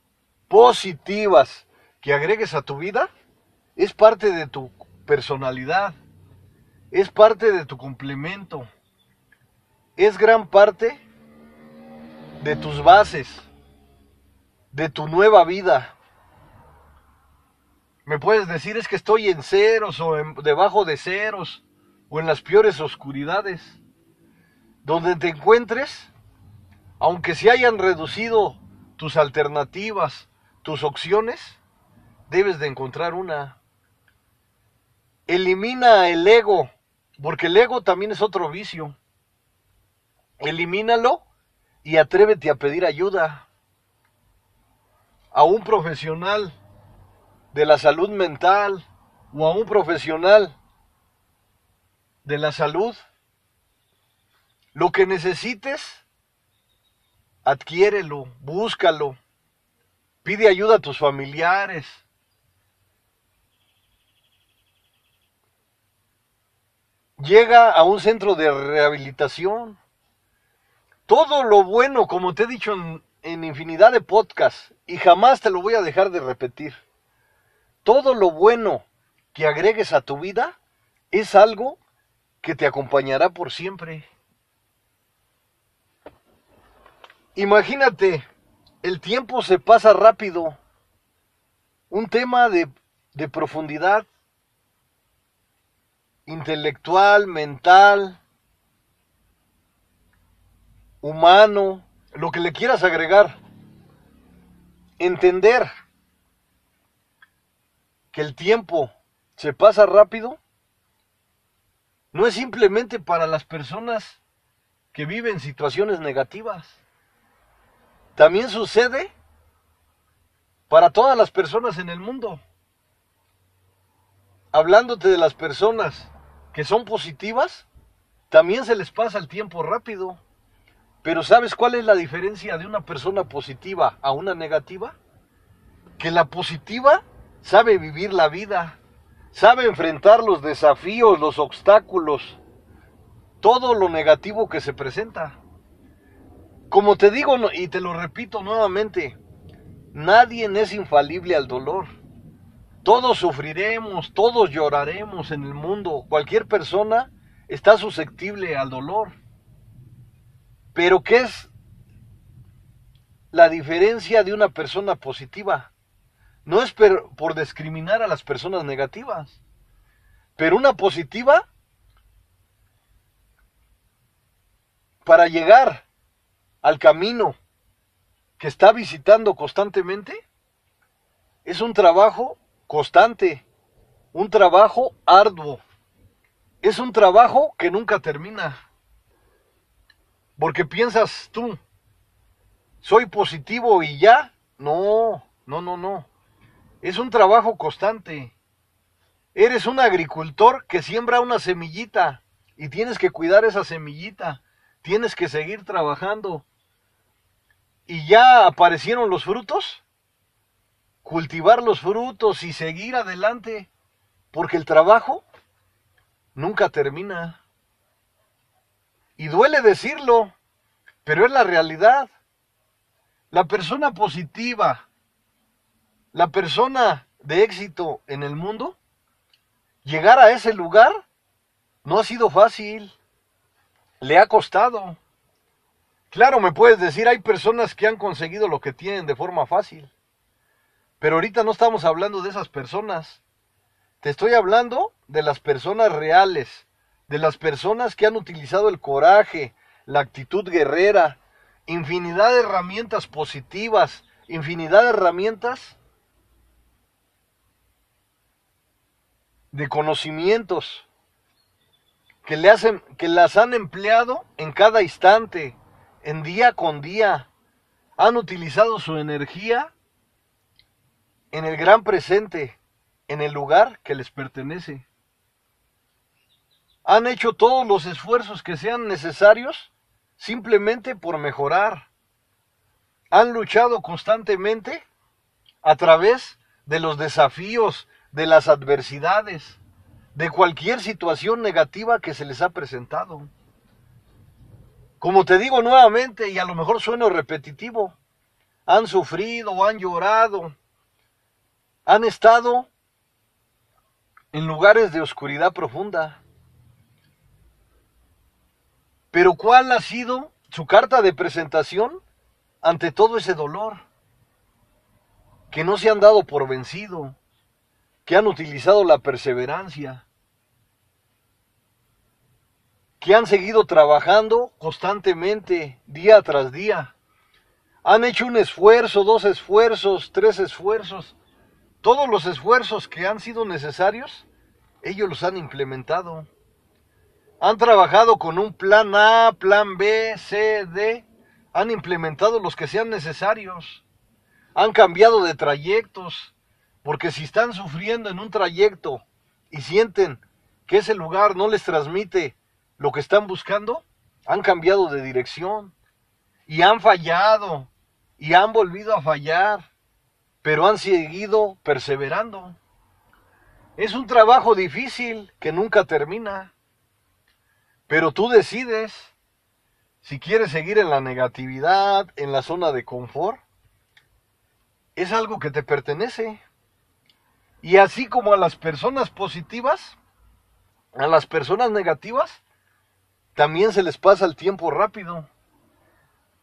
positivas, 0.49 1.67
que 2.01 2.13
agregues 2.13 2.53
a 2.55 2.63
tu 2.63 2.79
vida, 2.79 3.09
es 3.77 3.95
parte 3.95 4.33
de 4.33 4.47
tu 4.47 4.71
personalidad, 5.07 5.95
es 6.91 7.11
parte 7.11 7.53
de 7.53 7.65
tu 7.65 7.79
complemento, 7.79 8.69
es 9.97 10.19
gran 10.19 10.49
parte 10.49 11.01
de 12.43 12.57
tus 12.57 12.83
bases, 12.83 13.41
de 14.73 14.89
tu 14.89 15.07
nueva 15.07 15.45
vida. 15.45 15.95
Me 18.05 18.19
puedes 18.19 18.49
decir 18.49 18.77
es 18.77 18.89
que 18.89 18.97
estoy 18.97 19.29
en 19.29 19.45
ceros 19.45 20.01
o 20.01 20.17
debajo 20.43 20.85
de 20.85 20.97
ceros 20.97 21.65
o 22.09 22.19
en 22.19 22.27
las 22.27 22.43
peores 22.43 22.81
oscuridades. 22.81 23.63
Donde 24.83 25.15
te 25.15 25.29
encuentres, 25.29 26.11
aunque 26.99 27.37
se 27.37 27.49
hayan 27.49 27.79
reducido 27.79 28.59
tus 28.97 29.17
alternativas, 29.17 30.29
tus 30.63 30.83
opciones, 30.83 31.59
debes 32.29 32.59
de 32.59 32.67
encontrar 32.67 33.15
una. 33.15 33.63
Elimina 35.29 36.09
el 36.09 36.27
ego, 36.27 36.69
porque 37.23 37.47
el 37.47 37.57
ego 37.57 37.83
también 37.83 38.11
es 38.11 38.21
otro 38.21 38.51
vicio. 38.51 38.97
Elimínalo 40.39 41.23
y 41.85 41.97
atrévete 41.97 42.51
a 42.51 42.55
pedir 42.55 42.85
ayuda 42.85 43.49
a 45.33 45.45
un 45.45 45.63
profesional 45.63 46.53
de 47.53 47.67
la 47.67 47.79
salud 47.79 48.11
mental 48.11 48.85
o 49.33 49.47
a 49.47 49.57
un 49.57 49.67
profesional 49.67 50.57
de 52.25 52.39
la 52.39 52.53
salud. 52.53 52.95
Lo 54.73 54.91
que 54.91 55.07
necesites, 55.07 56.05
adquiérelo, 57.45 58.27
búscalo, 58.41 59.17
pide 60.23 60.49
ayuda 60.49 60.77
a 60.77 60.81
tus 60.81 60.99
familiares. 60.99 61.87
Llega 67.19 67.71
a 67.71 67.83
un 67.85 68.01
centro 68.01 68.35
de 68.35 68.51
rehabilitación. 68.51 69.79
Todo 71.07 71.43
lo 71.45 71.65
bueno, 71.65 72.07
como 72.07 72.35
te 72.35 72.45
he 72.45 72.47
dicho 72.47 72.75
en, 73.23 73.45
infinidad 73.45 73.93
de 73.93 74.01
podcasts, 74.01 74.75
y 74.87 74.97
jamás 74.97 75.41
te 75.41 75.51
lo 75.51 75.63
voy 75.63 75.75
a 75.75 75.83
dejar 75.83 76.11
de 76.11 76.21
repetir 76.21 76.75
todo 77.83 78.15
lo 78.15 78.31
bueno 78.31 78.85
que 79.33 79.47
agregues 79.47 79.93
a 79.93 80.03
tu 80.03 80.19
vida 80.19 80.59
es 81.11 81.35
algo 81.35 81.79
que 82.41 82.55
te 82.55 82.67
acompañará 82.67 83.31
por 83.31 83.51
siempre. 83.51 84.09
Imagínate, 87.35 88.25
el 88.83 89.01
tiempo 89.01 89.43
se 89.43 89.59
pasa 89.59 89.93
rápido. 89.93 90.59
Un 91.89 92.09
tema 92.09 92.49
de, 92.49 92.69
de 93.15 93.29
profundidad 93.29 94.07
intelectual, 96.27 97.27
mental, 97.27 98.22
humano, 101.03 101.85
lo 102.15 102.31
que 102.31 102.41
le 102.41 102.53
quieras 102.53 102.83
agregar. 102.83 103.37
Entender 104.99 105.71
que 108.11 108.23
el 108.23 108.35
tiempo 108.35 108.91
se 109.37 109.53
pasa 109.53 109.85
rápido 109.85 110.39
no 112.13 112.27
es 112.27 112.35
simplemente 112.35 113.01
para 113.01 113.27
las 113.27 113.45
personas 113.45 114.21
que 114.93 115.07
viven 115.07 115.41
situaciones 115.41 115.99
negativas. 115.99 116.69
También 118.15 118.51
sucede 118.51 119.11
para 120.69 120.91
todas 120.91 121.17
las 121.17 121.31
personas 121.31 121.79
en 121.79 121.89
el 121.89 121.99
mundo. 121.99 122.39
Hablándote 124.53 125.09
de 125.09 125.17
las 125.17 125.33
personas 125.33 126.09
que 126.53 126.65
son 126.65 126.85
positivas, 126.85 127.67
también 128.29 128.67
se 128.67 128.77
les 128.77 128.91
pasa 128.91 129.17
el 129.17 129.29
tiempo 129.29 129.63
rápido. 129.63 130.19
Pero 131.03 131.25
¿sabes 131.25 131.55
cuál 131.57 131.75
es 131.75 131.85
la 131.85 131.95
diferencia 131.95 132.59
de 132.59 132.67
una 132.67 132.85
persona 132.85 133.25
positiva 133.25 133.99
a 134.03 134.13
una 134.13 134.35
negativa? 134.35 134.95
Que 135.99 136.11
la 136.11 136.27
positiva 136.27 137.03
sabe 137.41 137.79
vivir 137.79 138.13
la 138.13 138.29
vida, 138.29 138.79
sabe 139.33 139.65
enfrentar 139.65 140.23
los 140.23 140.43
desafíos, 140.43 141.19
los 141.19 141.41
obstáculos, 141.41 142.39
todo 143.41 143.75
lo 143.75 143.89
negativo 143.89 144.49
que 144.49 144.61
se 144.61 144.73
presenta. 144.73 145.41
Como 146.69 146.97
te 146.97 147.11
digo 147.11 147.37
y 147.53 147.67
te 147.67 147.81
lo 147.81 147.93
repito 147.95 148.43
nuevamente, 148.43 149.19
nadie 149.93 150.49
es 150.61 150.73
infalible 150.73 151.35
al 151.35 151.49
dolor. 151.49 151.87
Todos 152.85 153.19
sufriremos, 153.19 154.15
todos 154.15 154.51
lloraremos 154.51 155.33
en 155.33 155.45
el 155.45 155.55
mundo. 155.55 156.05
Cualquier 156.09 156.47
persona 156.47 157.13
está 157.49 157.77
susceptible 157.77 158.57
al 158.57 158.71
dolor. 158.71 159.22
Pero 160.73 161.03
¿qué 161.03 161.19
es 161.19 161.51
la 163.31 163.49
diferencia 163.49 164.25
de 164.25 164.33
una 164.33 164.49
persona 164.49 164.97
positiva? 164.97 165.73
No 166.45 166.63
es 166.63 166.73
por 166.73 167.35
discriminar 167.35 168.03
a 168.03 168.09
las 168.09 168.23
personas 168.23 168.65
negativas, 168.65 169.41
pero 170.37 170.57
una 170.57 170.75
positiva 170.75 171.49
para 175.05 175.29
llegar 175.29 175.87
al 176.63 176.79
camino 176.79 177.35
que 178.39 178.49
está 178.49 178.73
visitando 178.73 179.35
constantemente 179.35 180.29
es 181.45 181.61
un 181.61 181.75
trabajo 181.75 182.39
constante, 182.67 183.45
un 184.13 184.31
trabajo 184.31 184.95
arduo, 185.07 185.61
es 186.61 186.79
un 186.79 186.93
trabajo 186.93 187.55
que 187.59 187.71
nunca 187.71 188.01
termina. 188.01 188.72
Porque 190.43 190.65
piensas 190.65 191.29
tú, 191.31 191.57
soy 192.81 193.07
positivo 193.07 193.81
y 193.85 194.01
ya. 194.01 194.35
No, 194.59 195.25
no, 195.47 195.63
no, 195.63 195.77
no. 195.77 196.05
Es 196.81 196.99
un 196.99 197.11
trabajo 197.11 197.57
constante. 197.57 198.37
Eres 199.37 199.67
un 199.67 199.79
agricultor 199.79 200.67
que 200.67 200.83
siembra 200.83 201.21
una 201.21 201.39
semillita 201.39 202.25
y 202.57 202.71
tienes 202.71 202.99
que 202.99 203.11
cuidar 203.11 203.45
esa 203.45 203.63
semillita. 203.63 204.43
Tienes 204.83 205.15
que 205.15 205.29
seguir 205.29 205.65
trabajando. 205.65 206.45
¿Y 207.87 208.09
ya 208.09 208.45
aparecieron 208.49 209.11
los 209.11 209.23
frutos? 209.23 209.85
Cultivar 211.05 211.63
los 211.63 211.79
frutos 211.79 212.43
y 212.43 212.53
seguir 212.53 212.97
adelante. 212.97 213.71
Porque 214.33 214.57
el 214.57 214.65
trabajo 214.65 215.23
nunca 216.35 216.69
termina. 216.69 217.42
Y 219.23 219.29
duele 219.29 219.63
decirlo, 219.63 220.35
pero 221.05 221.25
es 221.25 221.31
la 221.31 221.45
realidad. 221.45 222.11
La 223.31 223.45
persona 223.45 223.93
positiva, 223.93 224.89
la 226.11 226.33
persona 226.33 227.07
de 227.21 227.45
éxito 227.45 228.01
en 228.09 228.25
el 228.25 228.35
mundo, 228.35 228.77
llegar 229.85 230.19
a 230.19 230.33
ese 230.33 230.53
lugar 230.53 230.91
no 231.85 232.01
ha 232.01 232.05
sido 232.05 232.31
fácil, 232.31 232.93
le 234.01 234.19
ha 234.19 234.27
costado. 234.27 234.97
Claro, 236.11 236.41
me 236.41 236.51
puedes 236.51 236.81
decir, 236.81 237.07
hay 237.07 237.21
personas 237.21 237.77
que 237.77 237.87
han 237.87 237.99
conseguido 237.99 238.49
lo 238.49 238.61
que 238.61 238.73
tienen 238.73 239.07
de 239.07 239.15
forma 239.15 239.47
fácil, 239.47 239.89
pero 240.99 241.15
ahorita 241.15 241.45
no 241.45 241.53
estamos 241.53 241.85
hablando 241.85 242.23
de 242.23 242.31
esas 242.31 242.49
personas, 242.49 243.23
te 244.01 244.11
estoy 244.11 244.35
hablando 244.35 244.93
de 245.07 245.23
las 245.23 245.39
personas 245.39 245.93
reales, 245.93 246.67
de 247.13 247.19
las 247.19 247.37
personas 247.37 247.95
que 247.95 248.07
han 248.07 248.17
utilizado 248.17 248.71
el 248.71 248.81
coraje, 248.81 249.55
la 249.85 250.01
actitud 250.01 250.49
guerrera, 250.49 251.19
infinidad 251.67 252.31
de 252.31 252.41
herramientas 252.41 253.07
positivas, 253.07 254.03
infinidad 254.29 254.85
de 254.85 254.89
herramientas 254.89 255.77
de 259.51 259.69
conocimientos 259.69 260.89
que, 262.25 262.39
le 262.39 262.49
hacen, 262.49 262.83
que 262.97 263.09
las 263.09 263.37
han 263.37 263.53
empleado 263.53 264.25
en 264.39 264.53
cada 264.53 264.81
instante, 264.81 265.55
en 266.03 266.23
día 266.23 266.55
con 266.55 266.81
día. 266.81 267.29
Han 267.99 268.17
utilizado 268.17 268.81
su 268.81 268.97
energía 268.97 269.75
en 271.31 271.45
el 271.45 271.59
gran 271.59 271.85
presente, 271.85 272.59
en 273.07 273.21
el 273.21 273.33
lugar 273.33 273.81
que 273.81 273.95
les 273.95 274.11
pertenece. 274.11 274.87
Han 276.85 277.07
hecho 277.07 277.33
todos 277.33 277.67
los 277.67 277.87
esfuerzos 277.87 278.43
que 278.43 278.57
sean 278.57 278.89
necesarios 278.89 279.73
simplemente 280.17 280.97
por 280.97 281.19
mejorar. 281.19 281.89
Han 283.11 283.33
luchado 283.33 283.83
constantemente 283.83 284.85
a 285.63 285.77
través 285.77 286.39
de 286.67 286.81
los 286.81 286.99
desafíos, 286.99 287.89
de 288.11 288.27
las 288.27 288.49
adversidades, 288.49 289.59
de 290.15 290.31
cualquier 290.31 290.81
situación 290.81 291.43
negativa 291.43 292.01
que 292.01 292.15
se 292.15 292.25
les 292.25 292.43
ha 292.43 292.51
presentado. 292.51 293.29
Como 294.99 295.25
te 295.25 295.39
digo 295.39 295.63
nuevamente, 295.63 296.31
y 296.31 296.39
a 296.39 296.45
lo 296.45 296.55
mejor 296.55 296.81
sueno 296.81 297.09
repetitivo, 297.09 297.97
han 298.67 298.87
sufrido, 298.87 299.65
han 299.65 299.79
llorado, 299.79 300.55
han 301.85 302.05
estado 302.05 302.69
en 304.31 304.47
lugares 304.47 304.93
de 304.93 305.01
oscuridad 305.01 305.53
profunda. 305.53 306.22
Pero 309.13 309.35
¿cuál 309.35 309.71
ha 309.73 309.81
sido 309.81 310.33
su 310.51 310.65
carta 310.65 311.03
de 311.03 311.13
presentación 311.13 312.01
ante 312.63 312.93
todo 312.93 313.19
ese 313.19 313.35
dolor? 313.35 313.83
Que 315.51 315.65
no 315.65 315.77
se 315.77 315.91
han 315.91 316.01
dado 316.01 316.25
por 316.25 316.49
vencido, 316.49 317.15
que 318.07 318.17
han 318.17 318.27
utilizado 318.27 318.85
la 318.85 318.99
perseverancia, 318.99 320.07
que 323.01 323.15
han 323.15 323.27
seguido 323.27 323.67
trabajando 323.67 324.51
constantemente, 324.57 325.79
día 325.87 326.23
tras 326.23 326.51
día. 326.51 326.97
Han 327.85 328.05
hecho 328.05 328.25
un 328.25 328.39
esfuerzo, 328.39 329.05
dos 329.05 329.27
esfuerzos, 329.27 330.11
tres 330.13 330.39
esfuerzos. 330.39 331.17
Todos 331.83 332.09
los 332.09 332.25
esfuerzos 332.25 332.89
que 332.89 333.07
han 333.07 333.21
sido 333.21 333.45
necesarios, 333.45 334.27
ellos 334.83 335.07
los 335.07 335.23
han 335.23 335.37
implementado. 335.37 336.27
Han 337.45 337.57
trabajado 337.57 338.19
con 338.19 338.39
un 338.39 338.55
plan 338.55 338.95
A, 338.95 339.33
plan 339.37 339.77
B, 339.77 340.15
C, 340.17 340.65
D. 340.65 341.05
Han 341.53 341.73
implementado 341.73 342.39
los 342.39 342.55
que 342.55 342.69
sean 342.69 342.89
necesarios. 342.89 343.85
Han 344.55 344.71
cambiado 344.71 345.25
de 345.25 345.35
trayectos. 345.35 346.37
Porque 346.85 347.11
si 347.11 347.25
están 347.25 347.53
sufriendo 347.53 348.11
en 348.11 348.21
un 348.21 348.31
trayecto 348.31 349.03
y 349.51 349.61
sienten 349.61 350.21
que 350.69 350.79
ese 350.79 350.95
lugar 350.95 351.35
no 351.35 351.49
les 351.49 351.65
transmite 351.65 352.37
lo 352.77 352.93
que 352.93 353.01
están 353.01 353.27
buscando, 353.27 353.85
han 354.25 354.43
cambiado 354.43 354.87
de 354.87 355.03
dirección 355.03 355.75
y 356.47 356.63
han 356.63 356.81
fallado 356.81 357.69
y 358.19 358.35
han 358.35 358.53
volvido 358.53 358.97
a 358.97 359.03
fallar, 359.03 359.73
pero 360.43 360.69
han 360.69 360.79
seguido 360.79 361.59
perseverando. 361.65 362.55
Es 363.77 363.95
un 363.95 364.07
trabajo 364.07 364.55
difícil 364.55 365.33
que 365.41 365.51
nunca 365.51 365.87
termina, 365.87 366.55
pero 367.93 368.11
tú 368.11 368.31
decides 368.31 368.95
si 370.01 370.19
quieres 370.19 370.51
seguir 370.51 370.79
en 370.79 370.89
la 370.89 371.03
negatividad, 371.03 372.09
en 372.17 372.33
la 372.33 372.41
zona 372.41 372.73
de 372.73 372.87
confort. 372.87 373.39
Es 374.97 375.13
algo 375.13 375.39
que 375.39 375.51
te 375.51 375.63
pertenece. 375.63 376.41
Y 377.61 377.77
así 377.77 378.07
como 378.07 378.33
a 378.33 378.39
las 378.39 378.57
personas 378.57 379.11
positivas, 379.11 379.99
a 380.95 381.07
las 381.07 381.27
personas 381.27 381.71
negativas, 381.71 382.43
también 383.35 383.75
se 383.75 383.83
les 383.83 383.99
pasa 383.99 384.25
el 384.25 384.37
tiempo 384.37 384.71
rápido. 384.71 385.29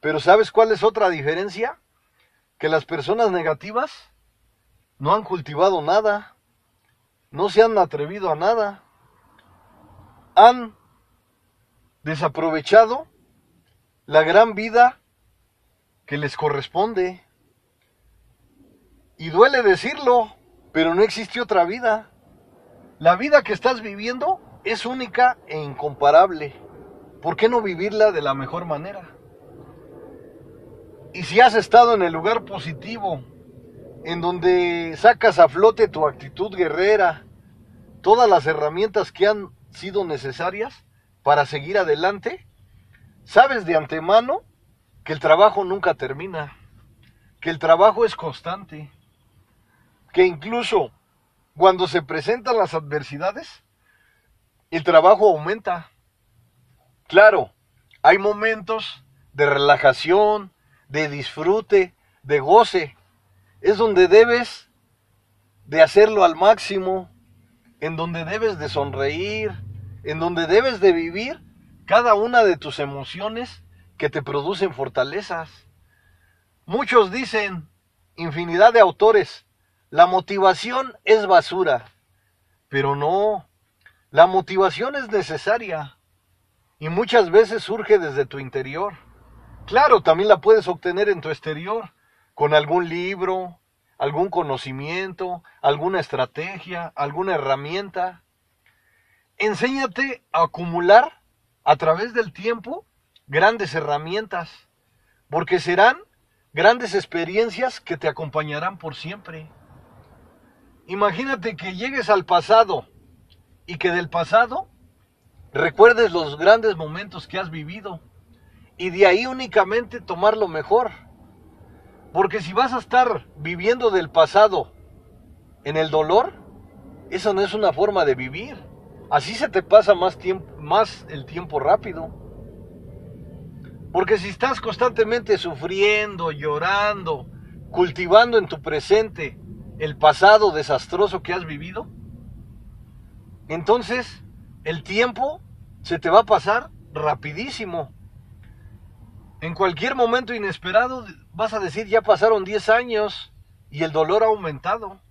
Pero 0.02 0.20
¿sabes 0.20 0.52
cuál 0.52 0.72
es 0.72 0.84
otra 0.84 1.10
diferencia? 1.10 1.80
Que 2.60 2.70
las 2.70 2.86
personas 2.86 3.32
negativas 3.32 4.12
no 5.00 5.16
han 5.16 5.24
cultivado 5.24 5.82
nada, 5.82 6.36
no 7.32 7.50
se 7.50 7.64
han 7.64 7.76
atrevido 7.80 8.30
a 8.30 8.36
nada, 8.36 8.84
han 10.36 10.78
desaprovechado 12.04 13.08
la 14.06 14.24
gran 14.24 14.56
vida 14.56 15.00
que 16.06 16.18
les 16.18 16.36
corresponde. 16.36 17.24
Y 19.18 19.30
duele 19.30 19.64
decirlo, 19.64 20.36
pero 20.72 20.96
no 20.96 21.04
existe 21.04 21.42
otra 21.42 21.66
vida. 21.66 22.10
La 23.00 23.16
vida 23.16 23.44
que 23.44 23.54
estás 23.54 23.82
viviendo 23.82 24.40
es 24.64 24.86
única 24.86 25.38
e 25.48 25.58
incomparable. 25.58 26.54
¿por 27.22 27.36
qué 27.36 27.50
no 27.50 27.62
vivirla 27.62 28.12
de 28.12 28.22
la 28.22 28.34
mejor 28.34 28.66
manera? 28.66 29.10
Y 31.14 31.24
si 31.24 31.40
has 31.40 31.56
estado 31.56 31.96
en 31.96 32.04
el 32.04 32.14
lugar 32.14 32.46
positivo, 32.46 33.24
en 34.06 34.22
donde 34.22 34.96
sacas 34.98 35.40
a 35.40 35.50
flote 35.50 35.88
tu 35.88 36.08
actitud 36.08 36.56
guerrera, 36.56 37.26
todas 38.02 38.30
las 38.30 38.46
herramientas 38.46 39.12
que 39.12 39.28
han 39.28 39.50
sido 39.72 40.06
necesarias 40.06 40.86
para 41.24 41.46
seguir 41.46 41.78
adelante, 41.78 42.46
sabes 43.24 43.66
de 43.66 43.76
antemano 43.76 44.44
que 45.04 45.14
el 45.14 45.20
trabajo 45.20 45.64
nunca 45.64 45.94
termina, 45.94 46.58
que 47.42 47.50
el 47.50 47.60
trabajo 47.60 48.06
es 48.06 48.16
constante, 48.16 48.92
que 50.14 50.26
incluso 50.26 50.92
cuando 51.56 51.88
se 51.88 52.02
presentan 52.02 52.58
las 52.58 52.74
adversidades, 52.74 53.64
el 54.72 54.84
trabajo 54.84 55.30
aumenta. 55.30 55.92
Claro, 57.08 57.52
hay 58.02 58.18
momentos 58.18 59.04
de 59.34 59.46
relajación, 59.46 60.54
de 60.88 61.10
disfrute, 61.10 61.96
de 62.24 62.40
goce. 62.40 62.96
Es 63.62 63.78
donde 63.78 64.08
debes 64.08 64.70
de 65.66 65.82
hacerlo 65.82 66.24
al 66.24 66.36
máximo, 66.36 67.10
en 67.80 67.96
donde 67.96 68.26
debes 68.26 68.58
de 68.58 68.70
sonreír, 68.70 69.52
en 70.04 70.20
donde 70.20 70.48
debes 70.48 70.80
de 70.80 70.94
vivir 70.94 71.42
cada 71.86 72.14
una 72.14 72.44
de 72.44 72.58
tus 72.58 72.80
emociones 72.80 73.64
que 73.98 74.10
te 74.10 74.22
producen 74.22 74.74
fortalezas. 74.74 75.50
Muchos 76.66 77.12
dicen, 77.12 77.70
infinidad 78.16 78.74
de 78.74 78.80
autores, 78.80 79.46
la 79.90 80.06
motivación 80.06 80.94
es 81.04 81.26
basura, 81.26 81.86
pero 82.68 82.96
no, 82.96 83.50
la 84.12 84.28
motivación 84.28 84.96
es 84.96 85.10
necesaria 85.10 85.98
y 86.80 86.90
muchas 86.90 87.30
veces 87.32 87.64
surge 87.64 88.00
desde 88.00 88.26
tu 88.26 88.40
interior. 88.40 88.94
Claro, 89.66 90.02
también 90.02 90.30
la 90.30 90.42
puedes 90.42 90.68
obtener 90.68 91.10
en 91.10 91.22
tu 91.22 91.30
exterior, 91.30 91.94
con 92.34 92.54
algún 92.54 92.88
libro, 92.88 93.60
algún 93.98 94.30
conocimiento, 94.30 95.44
alguna 95.62 96.00
estrategia, 96.00 96.94
alguna 96.96 97.36
herramienta. 97.36 98.24
Enséñate 99.42 100.22
a 100.34 100.44
acumular 100.44 101.22
a 101.64 101.78
través 101.78 102.14
del 102.14 102.34
tiempo 102.34 102.86
grandes 103.26 103.74
herramientas, 103.74 104.50
porque 105.30 105.62
serán 105.62 105.98
grandes 106.52 106.94
experiencias 106.94 107.80
que 107.80 107.96
te 107.96 108.10
acompañarán 108.10 108.78
por 108.78 108.96
siempre. 108.96 109.50
Imagínate 110.88 111.56
que 111.56 111.78
llegues 111.78 112.10
al 112.10 112.26
pasado 112.26 112.90
y 113.66 113.78
que 113.78 113.92
del 113.92 114.10
pasado 114.10 114.68
recuerdes 115.54 116.12
los 116.12 116.38
grandes 116.38 116.76
momentos 116.76 117.26
que 117.26 117.40
has 117.40 117.50
vivido 117.50 118.02
y 118.78 118.90
de 118.90 119.08
ahí 119.08 119.26
únicamente 119.26 120.02
tomar 120.02 120.36
lo 120.36 120.50
mejor. 120.50 120.92
Porque 122.12 122.42
si 122.42 122.52
vas 122.52 122.74
a 122.74 122.80
estar 122.80 123.26
viviendo 123.38 123.90
del 123.90 124.10
pasado 124.10 124.74
en 125.64 125.78
el 125.78 125.92
dolor, 125.92 126.34
eso 127.10 127.34
no 127.34 127.40
es 127.40 127.54
una 127.54 127.72
forma 127.72 128.04
de 128.04 128.16
vivir. 128.16 128.70
Así 129.10 129.34
se 129.34 129.50
te 129.50 129.64
pasa 129.64 129.96
más 129.96 130.18
tiempo, 130.18 130.46
más 130.62 131.06
el 131.10 131.26
tiempo 131.26 131.60
rápido. 131.60 132.10
Porque 133.92 134.20
si 134.20 134.30
estás 134.30 134.62
constantemente 134.62 135.38
sufriendo, 135.38 136.32
llorando, 136.32 137.28
cultivando 137.72 138.38
en 138.38 138.48
tu 138.48 138.62
presente 138.62 139.40
el 139.80 139.98
pasado 139.98 140.52
desastroso 140.52 141.24
que 141.24 141.34
has 141.34 141.46
vivido, 141.46 141.88
entonces 143.48 144.24
el 144.64 144.84
tiempo 144.84 145.42
se 145.82 145.98
te 145.98 146.12
va 146.12 146.20
a 146.20 146.26
pasar 146.26 146.70
rapidísimo. 146.94 147.92
En 149.42 149.56
cualquier 149.56 149.96
momento 149.96 150.36
inesperado 150.36 151.06
vas 151.34 151.54
a 151.54 151.60
decir, 151.60 151.88
ya 151.88 152.02
pasaron 152.02 152.44
10 152.44 152.70
años 152.70 153.34
y 153.72 153.84
el 153.84 153.92
dolor 153.92 154.22
ha 154.22 154.28
aumentado. 154.28 155.02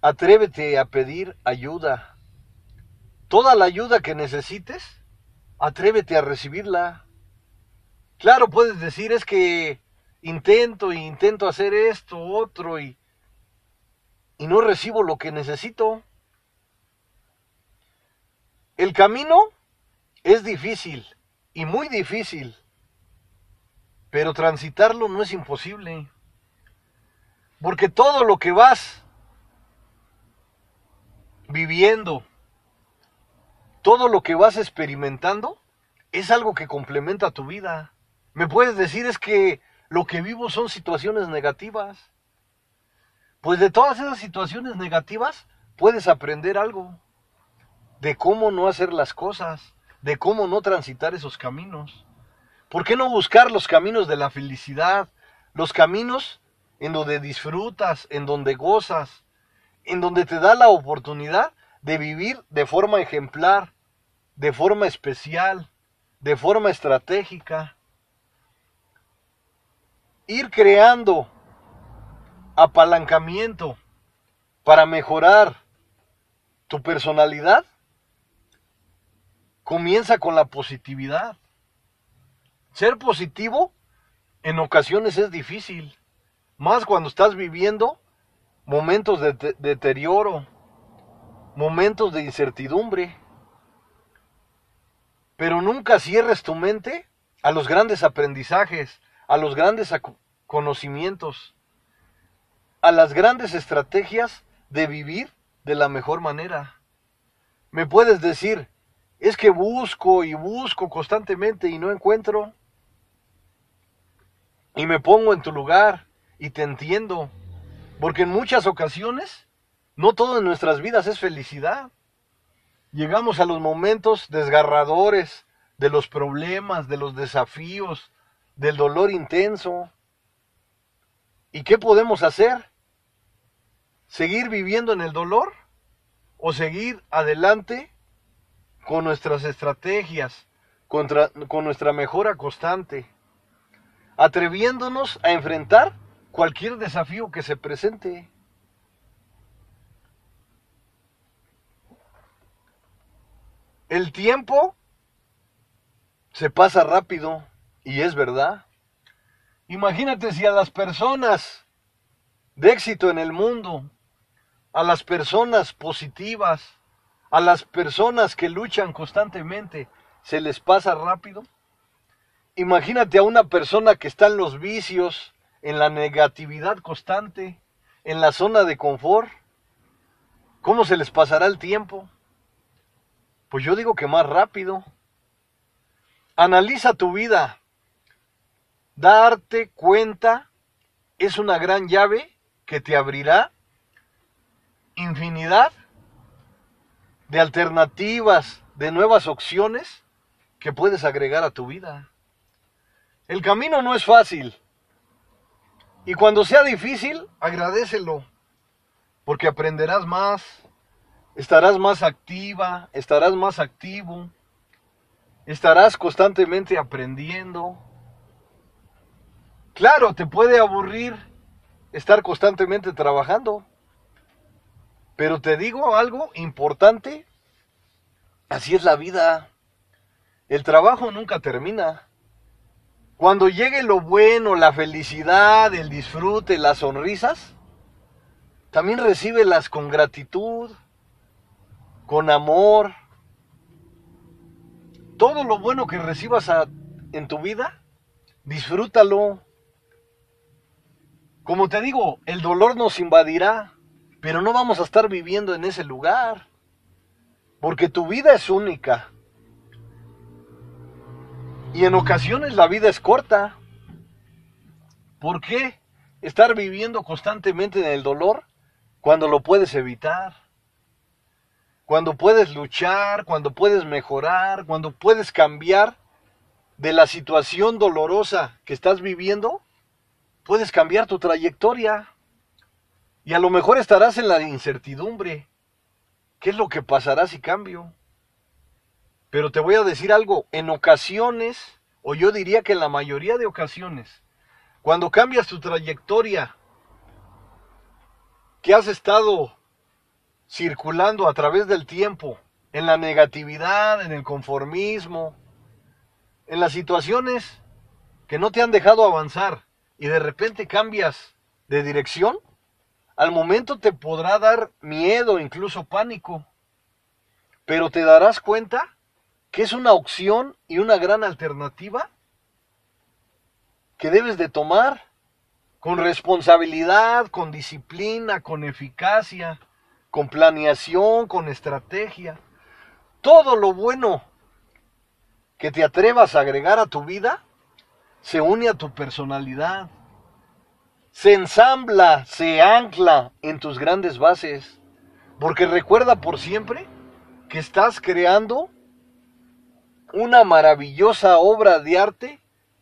Atrévete 0.00 0.78
a 0.78 0.84
pedir 0.84 1.36
ayuda. 1.44 2.16
Toda 3.26 3.54
la 3.56 3.64
ayuda 3.64 4.00
que 4.00 4.14
necesites, 4.14 5.02
atrévete 5.58 6.16
a 6.16 6.22
recibirla. 6.22 7.04
Claro, 8.18 8.48
puedes 8.48 8.78
decir, 8.80 9.12
es 9.12 9.24
que 9.24 9.80
intento 10.22 10.92
e 10.92 10.96
intento 10.96 11.48
hacer 11.48 11.74
esto, 11.74 12.18
otro, 12.18 12.78
y, 12.78 12.96
y 14.38 14.46
no 14.46 14.60
recibo 14.60 15.02
lo 15.02 15.18
que 15.18 15.32
necesito. 15.32 16.02
El 18.76 18.92
camino 18.92 19.48
es 20.22 20.44
difícil 20.44 21.04
y 21.52 21.64
muy 21.64 21.88
difícil, 21.88 22.54
pero 24.10 24.32
transitarlo 24.32 25.08
no 25.08 25.22
es 25.22 25.32
imposible. 25.32 26.08
Porque 27.60 27.88
todo 27.88 28.22
lo 28.22 28.38
que 28.38 28.52
vas 28.52 29.02
viviendo, 31.48 32.22
todo 33.82 34.08
lo 34.08 34.22
que 34.22 34.34
vas 34.34 34.56
experimentando, 34.56 35.60
es 36.12 36.30
algo 36.30 36.54
que 36.54 36.66
complementa 36.68 37.30
tu 37.30 37.46
vida. 37.46 37.92
Me 38.34 38.46
puedes 38.46 38.76
decir 38.76 39.06
es 39.06 39.18
que 39.18 39.60
lo 39.88 40.04
que 40.04 40.20
vivo 40.20 40.50
son 40.50 40.68
situaciones 40.68 41.28
negativas. 41.28 42.10
Pues 43.40 43.60
de 43.60 43.70
todas 43.70 43.98
esas 43.98 44.18
situaciones 44.18 44.76
negativas 44.76 45.46
puedes 45.76 46.08
aprender 46.08 46.58
algo 46.58 46.98
de 48.00 48.16
cómo 48.16 48.50
no 48.50 48.68
hacer 48.68 48.92
las 48.92 49.14
cosas, 49.14 49.74
de 50.02 50.16
cómo 50.16 50.46
no 50.46 50.60
transitar 50.60 51.14
esos 51.14 51.38
caminos. 51.38 52.04
¿Por 52.68 52.84
qué 52.84 52.96
no 52.96 53.08
buscar 53.08 53.50
los 53.50 53.66
caminos 53.66 54.06
de 54.08 54.16
la 54.16 54.30
felicidad, 54.30 55.08
los 55.54 55.72
caminos 55.72 56.40
en 56.80 56.92
donde 56.92 57.20
disfrutas, 57.20 58.06
en 58.10 58.26
donde 58.26 58.54
gozas, 58.54 59.24
en 59.88 60.00
donde 60.00 60.24
te 60.26 60.38
da 60.38 60.54
la 60.54 60.68
oportunidad 60.68 61.52
de 61.82 61.98
vivir 61.98 62.44
de 62.50 62.66
forma 62.66 63.00
ejemplar, 63.00 63.72
de 64.36 64.52
forma 64.52 64.86
especial, 64.86 65.70
de 66.20 66.36
forma 66.36 66.70
estratégica? 66.70 67.76
Ir 70.26 70.50
creando 70.50 71.30
apalancamiento 72.54 73.78
para 74.62 74.84
mejorar 74.84 75.56
tu 76.66 76.82
personalidad 76.82 77.64
comienza 79.64 80.18
con 80.18 80.34
la 80.34 80.44
positividad. 80.46 81.38
Ser 82.72 82.98
positivo 82.98 83.72
en 84.42 84.58
ocasiones 84.58 85.16
es 85.18 85.30
difícil, 85.30 85.98
más 86.56 86.84
cuando 86.84 87.08
estás 87.08 87.34
viviendo 87.34 88.00
momentos 88.68 89.18
de 89.18 89.56
deterioro, 89.58 90.46
momentos 91.56 92.12
de 92.12 92.22
incertidumbre. 92.22 93.16
Pero 95.36 95.62
nunca 95.62 95.98
cierres 95.98 96.42
tu 96.42 96.54
mente 96.54 97.08
a 97.42 97.50
los 97.50 97.66
grandes 97.66 98.02
aprendizajes, 98.02 99.00
a 99.26 99.38
los 99.38 99.54
grandes 99.54 99.94
conocimientos, 100.46 101.56
a 102.82 102.92
las 102.92 103.14
grandes 103.14 103.54
estrategias 103.54 104.44
de 104.68 104.86
vivir 104.86 105.32
de 105.64 105.74
la 105.74 105.88
mejor 105.88 106.20
manera. 106.20 106.82
Me 107.70 107.86
puedes 107.86 108.20
decir, 108.20 108.68
es 109.18 109.38
que 109.38 109.48
busco 109.48 110.24
y 110.24 110.34
busco 110.34 110.90
constantemente 110.90 111.68
y 111.68 111.78
no 111.78 111.90
encuentro. 111.90 112.52
Y 114.76 114.86
me 114.86 115.00
pongo 115.00 115.32
en 115.32 115.40
tu 115.40 115.52
lugar 115.52 116.06
y 116.38 116.50
te 116.50 116.62
entiendo. 116.64 117.30
Porque 118.00 118.22
en 118.22 118.28
muchas 118.28 118.66
ocasiones 118.66 119.48
no 119.96 120.12
todo 120.12 120.38
en 120.38 120.44
nuestras 120.44 120.80
vidas 120.80 121.06
es 121.06 121.18
felicidad. 121.18 121.90
Llegamos 122.92 123.40
a 123.40 123.44
los 123.44 123.60
momentos 123.60 124.28
desgarradores 124.30 125.46
de 125.76 125.90
los 125.90 126.08
problemas, 126.08 126.88
de 126.88 126.96
los 126.96 127.16
desafíos, 127.16 128.12
del 128.54 128.76
dolor 128.76 129.10
intenso. 129.10 129.90
¿Y 131.50 131.64
qué 131.64 131.78
podemos 131.78 132.22
hacer? 132.22 132.70
¿Seguir 134.06 134.48
viviendo 134.48 134.92
en 134.92 135.00
el 135.00 135.12
dolor? 135.12 135.52
¿O 136.36 136.52
seguir 136.52 137.04
adelante 137.10 137.92
con 138.86 139.04
nuestras 139.04 139.44
estrategias, 139.44 140.46
con 140.86 141.64
nuestra 141.64 141.92
mejora 141.92 142.36
constante, 142.36 143.10
atreviéndonos 144.16 145.18
a 145.22 145.32
enfrentar 145.32 145.94
cualquier 146.38 146.76
desafío 146.76 147.32
que 147.32 147.42
se 147.42 147.56
presente. 147.56 148.30
El 153.88 154.12
tiempo 154.12 154.76
se 156.30 156.48
pasa 156.48 156.84
rápido 156.84 157.44
y 157.82 158.02
es 158.02 158.14
verdad. 158.14 158.66
Imagínate 159.66 160.30
si 160.30 160.46
a 160.46 160.52
las 160.52 160.70
personas 160.70 161.66
de 162.54 162.70
éxito 162.70 163.10
en 163.10 163.18
el 163.18 163.32
mundo, 163.32 163.90
a 164.72 164.84
las 164.84 165.02
personas 165.02 165.72
positivas, 165.72 166.78
a 167.32 167.40
las 167.40 167.64
personas 167.64 168.36
que 168.36 168.48
luchan 168.48 168.92
constantemente 168.92 169.88
se 170.22 170.40
les 170.40 170.60
pasa 170.60 170.94
rápido. 170.94 171.42
Imagínate 172.54 173.18
a 173.18 173.24
una 173.24 173.42
persona 173.42 173.96
que 173.96 174.06
está 174.06 174.28
en 174.28 174.36
los 174.36 174.60
vicios, 174.60 175.34
en 175.62 175.78
la 175.78 175.88
negatividad 175.88 176.78
constante, 176.78 177.60
en 178.04 178.20
la 178.20 178.32
zona 178.32 178.64
de 178.64 178.76
confort. 178.76 179.30
¿Cómo 180.60 180.84
se 180.84 180.96
les 180.96 181.10
pasará 181.10 181.46
el 181.46 181.58
tiempo? 181.58 182.08
Pues 183.48 183.64
yo 183.64 183.76
digo 183.76 183.94
que 183.94 184.06
más 184.06 184.26
rápido. 184.26 184.84
Analiza 186.36 186.94
tu 186.94 187.12
vida. 187.12 187.60
Darte 188.96 189.70
cuenta 189.70 190.50
es 191.18 191.38
una 191.38 191.58
gran 191.58 191.88
llave 191.88 192.36
que 192.64 192.80
te 192.80 192.96
abrirá 192.96 193.52
infinidad 194.94 195.72
de 197.28 197.40
alternativas, 197.40 198.62
de 198.74 198.90
nuevas 198.90 199.26
opciones 199.26 200.02
que 200.58 200.72
puedes 200.72 201.04
agregar 201.04 201.44
a 201.44 201.50
tu 201.50 201.66
vida. 201.66 202.10
El 203.26 203.42
camino 203.42 203.82
no 203.82 203.94
es 203.94 204.04
fácil. 204.04 204.56
Y 206.08 206.14
cuando 206.14 206.42
sea 206.42 206.62
difícil, 206.64 207.28
agradecelo, 207.38 208.24
porque 209.26 209.46
aprenderás 209.46 210.06
más, 210.06 210.42
estarás 211.36 211.78
más 211.78 212.02
activa, 212.02 212.88
estarás 212.94 213.34
más 213.34 213.58
activo, 213.58 214.30
estarás 215.44 215.98
constantemente 215.98 216.78
aprendiendo. 216.78 217.76
Claro, 219.74 220.14
te 220.14 220.24
puede 220.24 220.58
aburrir 220.58 221.14
estar 221.92 222.22
constantemente 222.22 222.94
trabajando, 222.94 223.66
pero 225.14 225.42
te 225.42 225.58
digo 225.58 225.94
algo 225.94 226.30
importante, 226.32 227.26
así 228.48 228.74
es 228.74 228.82
la 228.82 228.96
vida. 228.96 229.50
El 230.48 230.62
trabajo 230.62 231.10
nunca 231.10 231.40
termina. 231.40 232.07
Cuando 233.18 233.48
llegue 233.48 233.82
lo 233.82 234.00
bueno, 234.00 234.54
la 234.54 234.72
felicidad, 234.72 235.74
el 235.74 235.88
disfrute, 235.88 236.56
las 236.56 236.78
sonrisas, 236.78 237.56
también 238.70 239.00
recíbelas 239.00 239.68
con 239.68 239.88
gratitud, 239.88 240.70
con 242.06 242.30
amor. 242.30 242.92
Todo 245.16 245.42
lo 245.42 245.58
bueno 245.58 245.88
que 245.88 245.98
recibas 245.98 246.48
en 247.10 247.26
tu 247.26 247.40
vida, 247.40 247.82
disfrútalo. 248.44 249.42
Como 251.42 251.68
te 251.68 251.80
digo, 251.80 252.20
el 252.24 252.40
dolor 252.40 252.76
nos 252.76 253.00
invadirá, 253.00 253.72
pero 254.20 254.42
no 254.42 254.52
vamos 254.52 254.78
a 254.78 254.84
estar 254.84 255.08
viviendo 255.08 255.56
en 255.56 255.64
ese 255.64 255.82
lugar. 255.82 256.46
Porque 257.58 257.88
tu 257.88 258.06
vida 258.06 258.32
es 258.32 258.48
única. 258.48 259.10
Y 261.78 261.84
en 261.84 261.94
ocasiones 261.94 262.54
la 262.54 262.66
vida 262.66 262.88
es 262.88 262.98
corta. 262.98 263.54
¿Por 265.20 265.40
qué 265.40 265.78
estar 266.22 266.56
viviendo 266.56 267.04
constantemente 267.04 267.78
en 267.78 267.86
el 267.86 268.02
dolor 268.02 268.42
cuando 269.00 269.28
lo 269.28 269.44
puedes 269.44 269.72
evitar? 269.76 270.34
Cuando 271.84 272.14
puedes 272.14 272.52
luchar, 272.52 273.24
cuando 273.24 273.52
puedes 273.52 273.84
mejorar, 273.84 274.66
cuando 274.66 274.90
puedes 274.90 275.30
cambiar 275.30 275.96
de 276.78 276.92
la 276.92 277.06
situación 277.06 277.78
dolorosa 277.78 278.58
que 278.64 278.74
estás 278.74 279.00
viviendo, 279.00 279.62
puedes 280.42 280.72
cambiar 280.72 281.06
tu 281.06 281.20
trayectoria. 281.20 282.12
Y 283.24 283.34
a 283.34 283.38
lo 283.38 283.50
mejor 283.50 283.78
estarás 283.78 284.18
en 284.18 284.26
la 284.26 284.42
incertidumbre. 284.42 285.46
¿Qué 286.40 286.50
es 286.50 286.56
lo 286.56 286.68
que 286.68 286.82
pasará 286.82 287.28
si 287.28 287.40
cambio? 287.40 287.94
Pero 289.30 289.50
te 289.50 289.60
voy 289.60 289.74
a 289.74 289.82
decir 289.82 290.12
algo, 290.12 290.46
en 290.52 290.70
ocasiones, 290.70 291.80
o 292.02 292.14
yo 292.14 292.32
diría 292.32 292.62
que 292.62 292.72
en 292.72 292.80
la 292.80 292.88
mayoría 292.88 293.36
de 293.36 293.46
ocasiones, 293.46 294.22
cuando 294.82 295.10
cambias 295.10 295.46
tu 295.46 295.60
trayectoria, 295.60 296.56
que 298.62 298.74
has 298.74 298.86
estado 298.86 299.56
circulando 300.48 301.28
a 301.28 301.34
través 301.34 301.66
del 301.66 301.84
tiempo, 301.86 302.40
en 302.72 302.86
la 302.86 302.96
negatividad, 302.96 304.02
en 304.02 304.12
el 304.12 304.22
conformismo, 304.22 305.36
en 306.46 306.60
las 306.60 306.72
situaciones 306.72 307.62
que 308.26 308.38
no 308.38 308.50
te 308.50 308.62
han 308.62 308.70
dejado 308.70 309.04
avanzar 309.04 309.64
y 309.98 310.06
de 310.06 310.18
repente 310.18 310.66
cambias 310.66 311.36
de 311.66 311.82
dirección, 311.82 312.38
al 313.16 313.32
momento 313.32 313.78
te 313.78 313.92
podrá 313.92 314.38
dar 314.38 314.70
miedo, 314.80 315.38
incluso 315.38 315.84
pánico. 315.84 316.46
pero 317.64 317.90
te 317.90 318.02
darás 318.02 318.40
cuenta 318.40 318.96
que 319.50 319.62
es 319.62 319.72
una 319.72 319.92
opción 319.92 320.56
y 320.66 320.78
una 320.78 320.96
gran 320.96 321.24
alternativa 321.24 322.10
que 323.96 324.10
debes 324.10 324.36
de 324.36 324.48
tomar 324.48 325.04
con 325.80 325.98
responsabilidad, 325.98 327.28
con 327.28 327.50
disciplina, 327.50 328.40
con 328.40 328.64
eficacia, 328.64 329.58
con 330.10 330.28
planeación, 330.28 331.26
con 331.26 331.48
estrategia. 331.48 332.38
Todo 333.20 333.56
lo 333.56 333.72
bueno 333.72 334.22
que 335.56 335.72
te 335.72 335.84
atrevas 335.84 336.34
a 336.34 336.40
agregar 336.40 336.78
a 336.78 336.86
tu 336.86 337.04
vida 337.04 337.44
se 338.20 338.40
une 338.40 338.68
a 338.68 338.74
tu 338.74 338.90
personalidad, 338.92 339.88
se 341.10 341.34
ensambla, 341.34 342.24
se 342.26 342.60
ancla 342.60 343.32
en 343.42 343.58
tus 343.58 343.78
grandes 343.78 344.18
bases, 344.18 344.80
porque 345.40 345.66
recuerda 345.66 346.20
por 346.20 346.38
siempre 346.38 346.86
que 347.48 347.58
estás 347.58 348.00
creando 348.00 348.70
una 350.12 350.44
maravillosa 350.44 351.38
obra 351.38 351.78
de 351.80 351.98
arte 351.98 352.40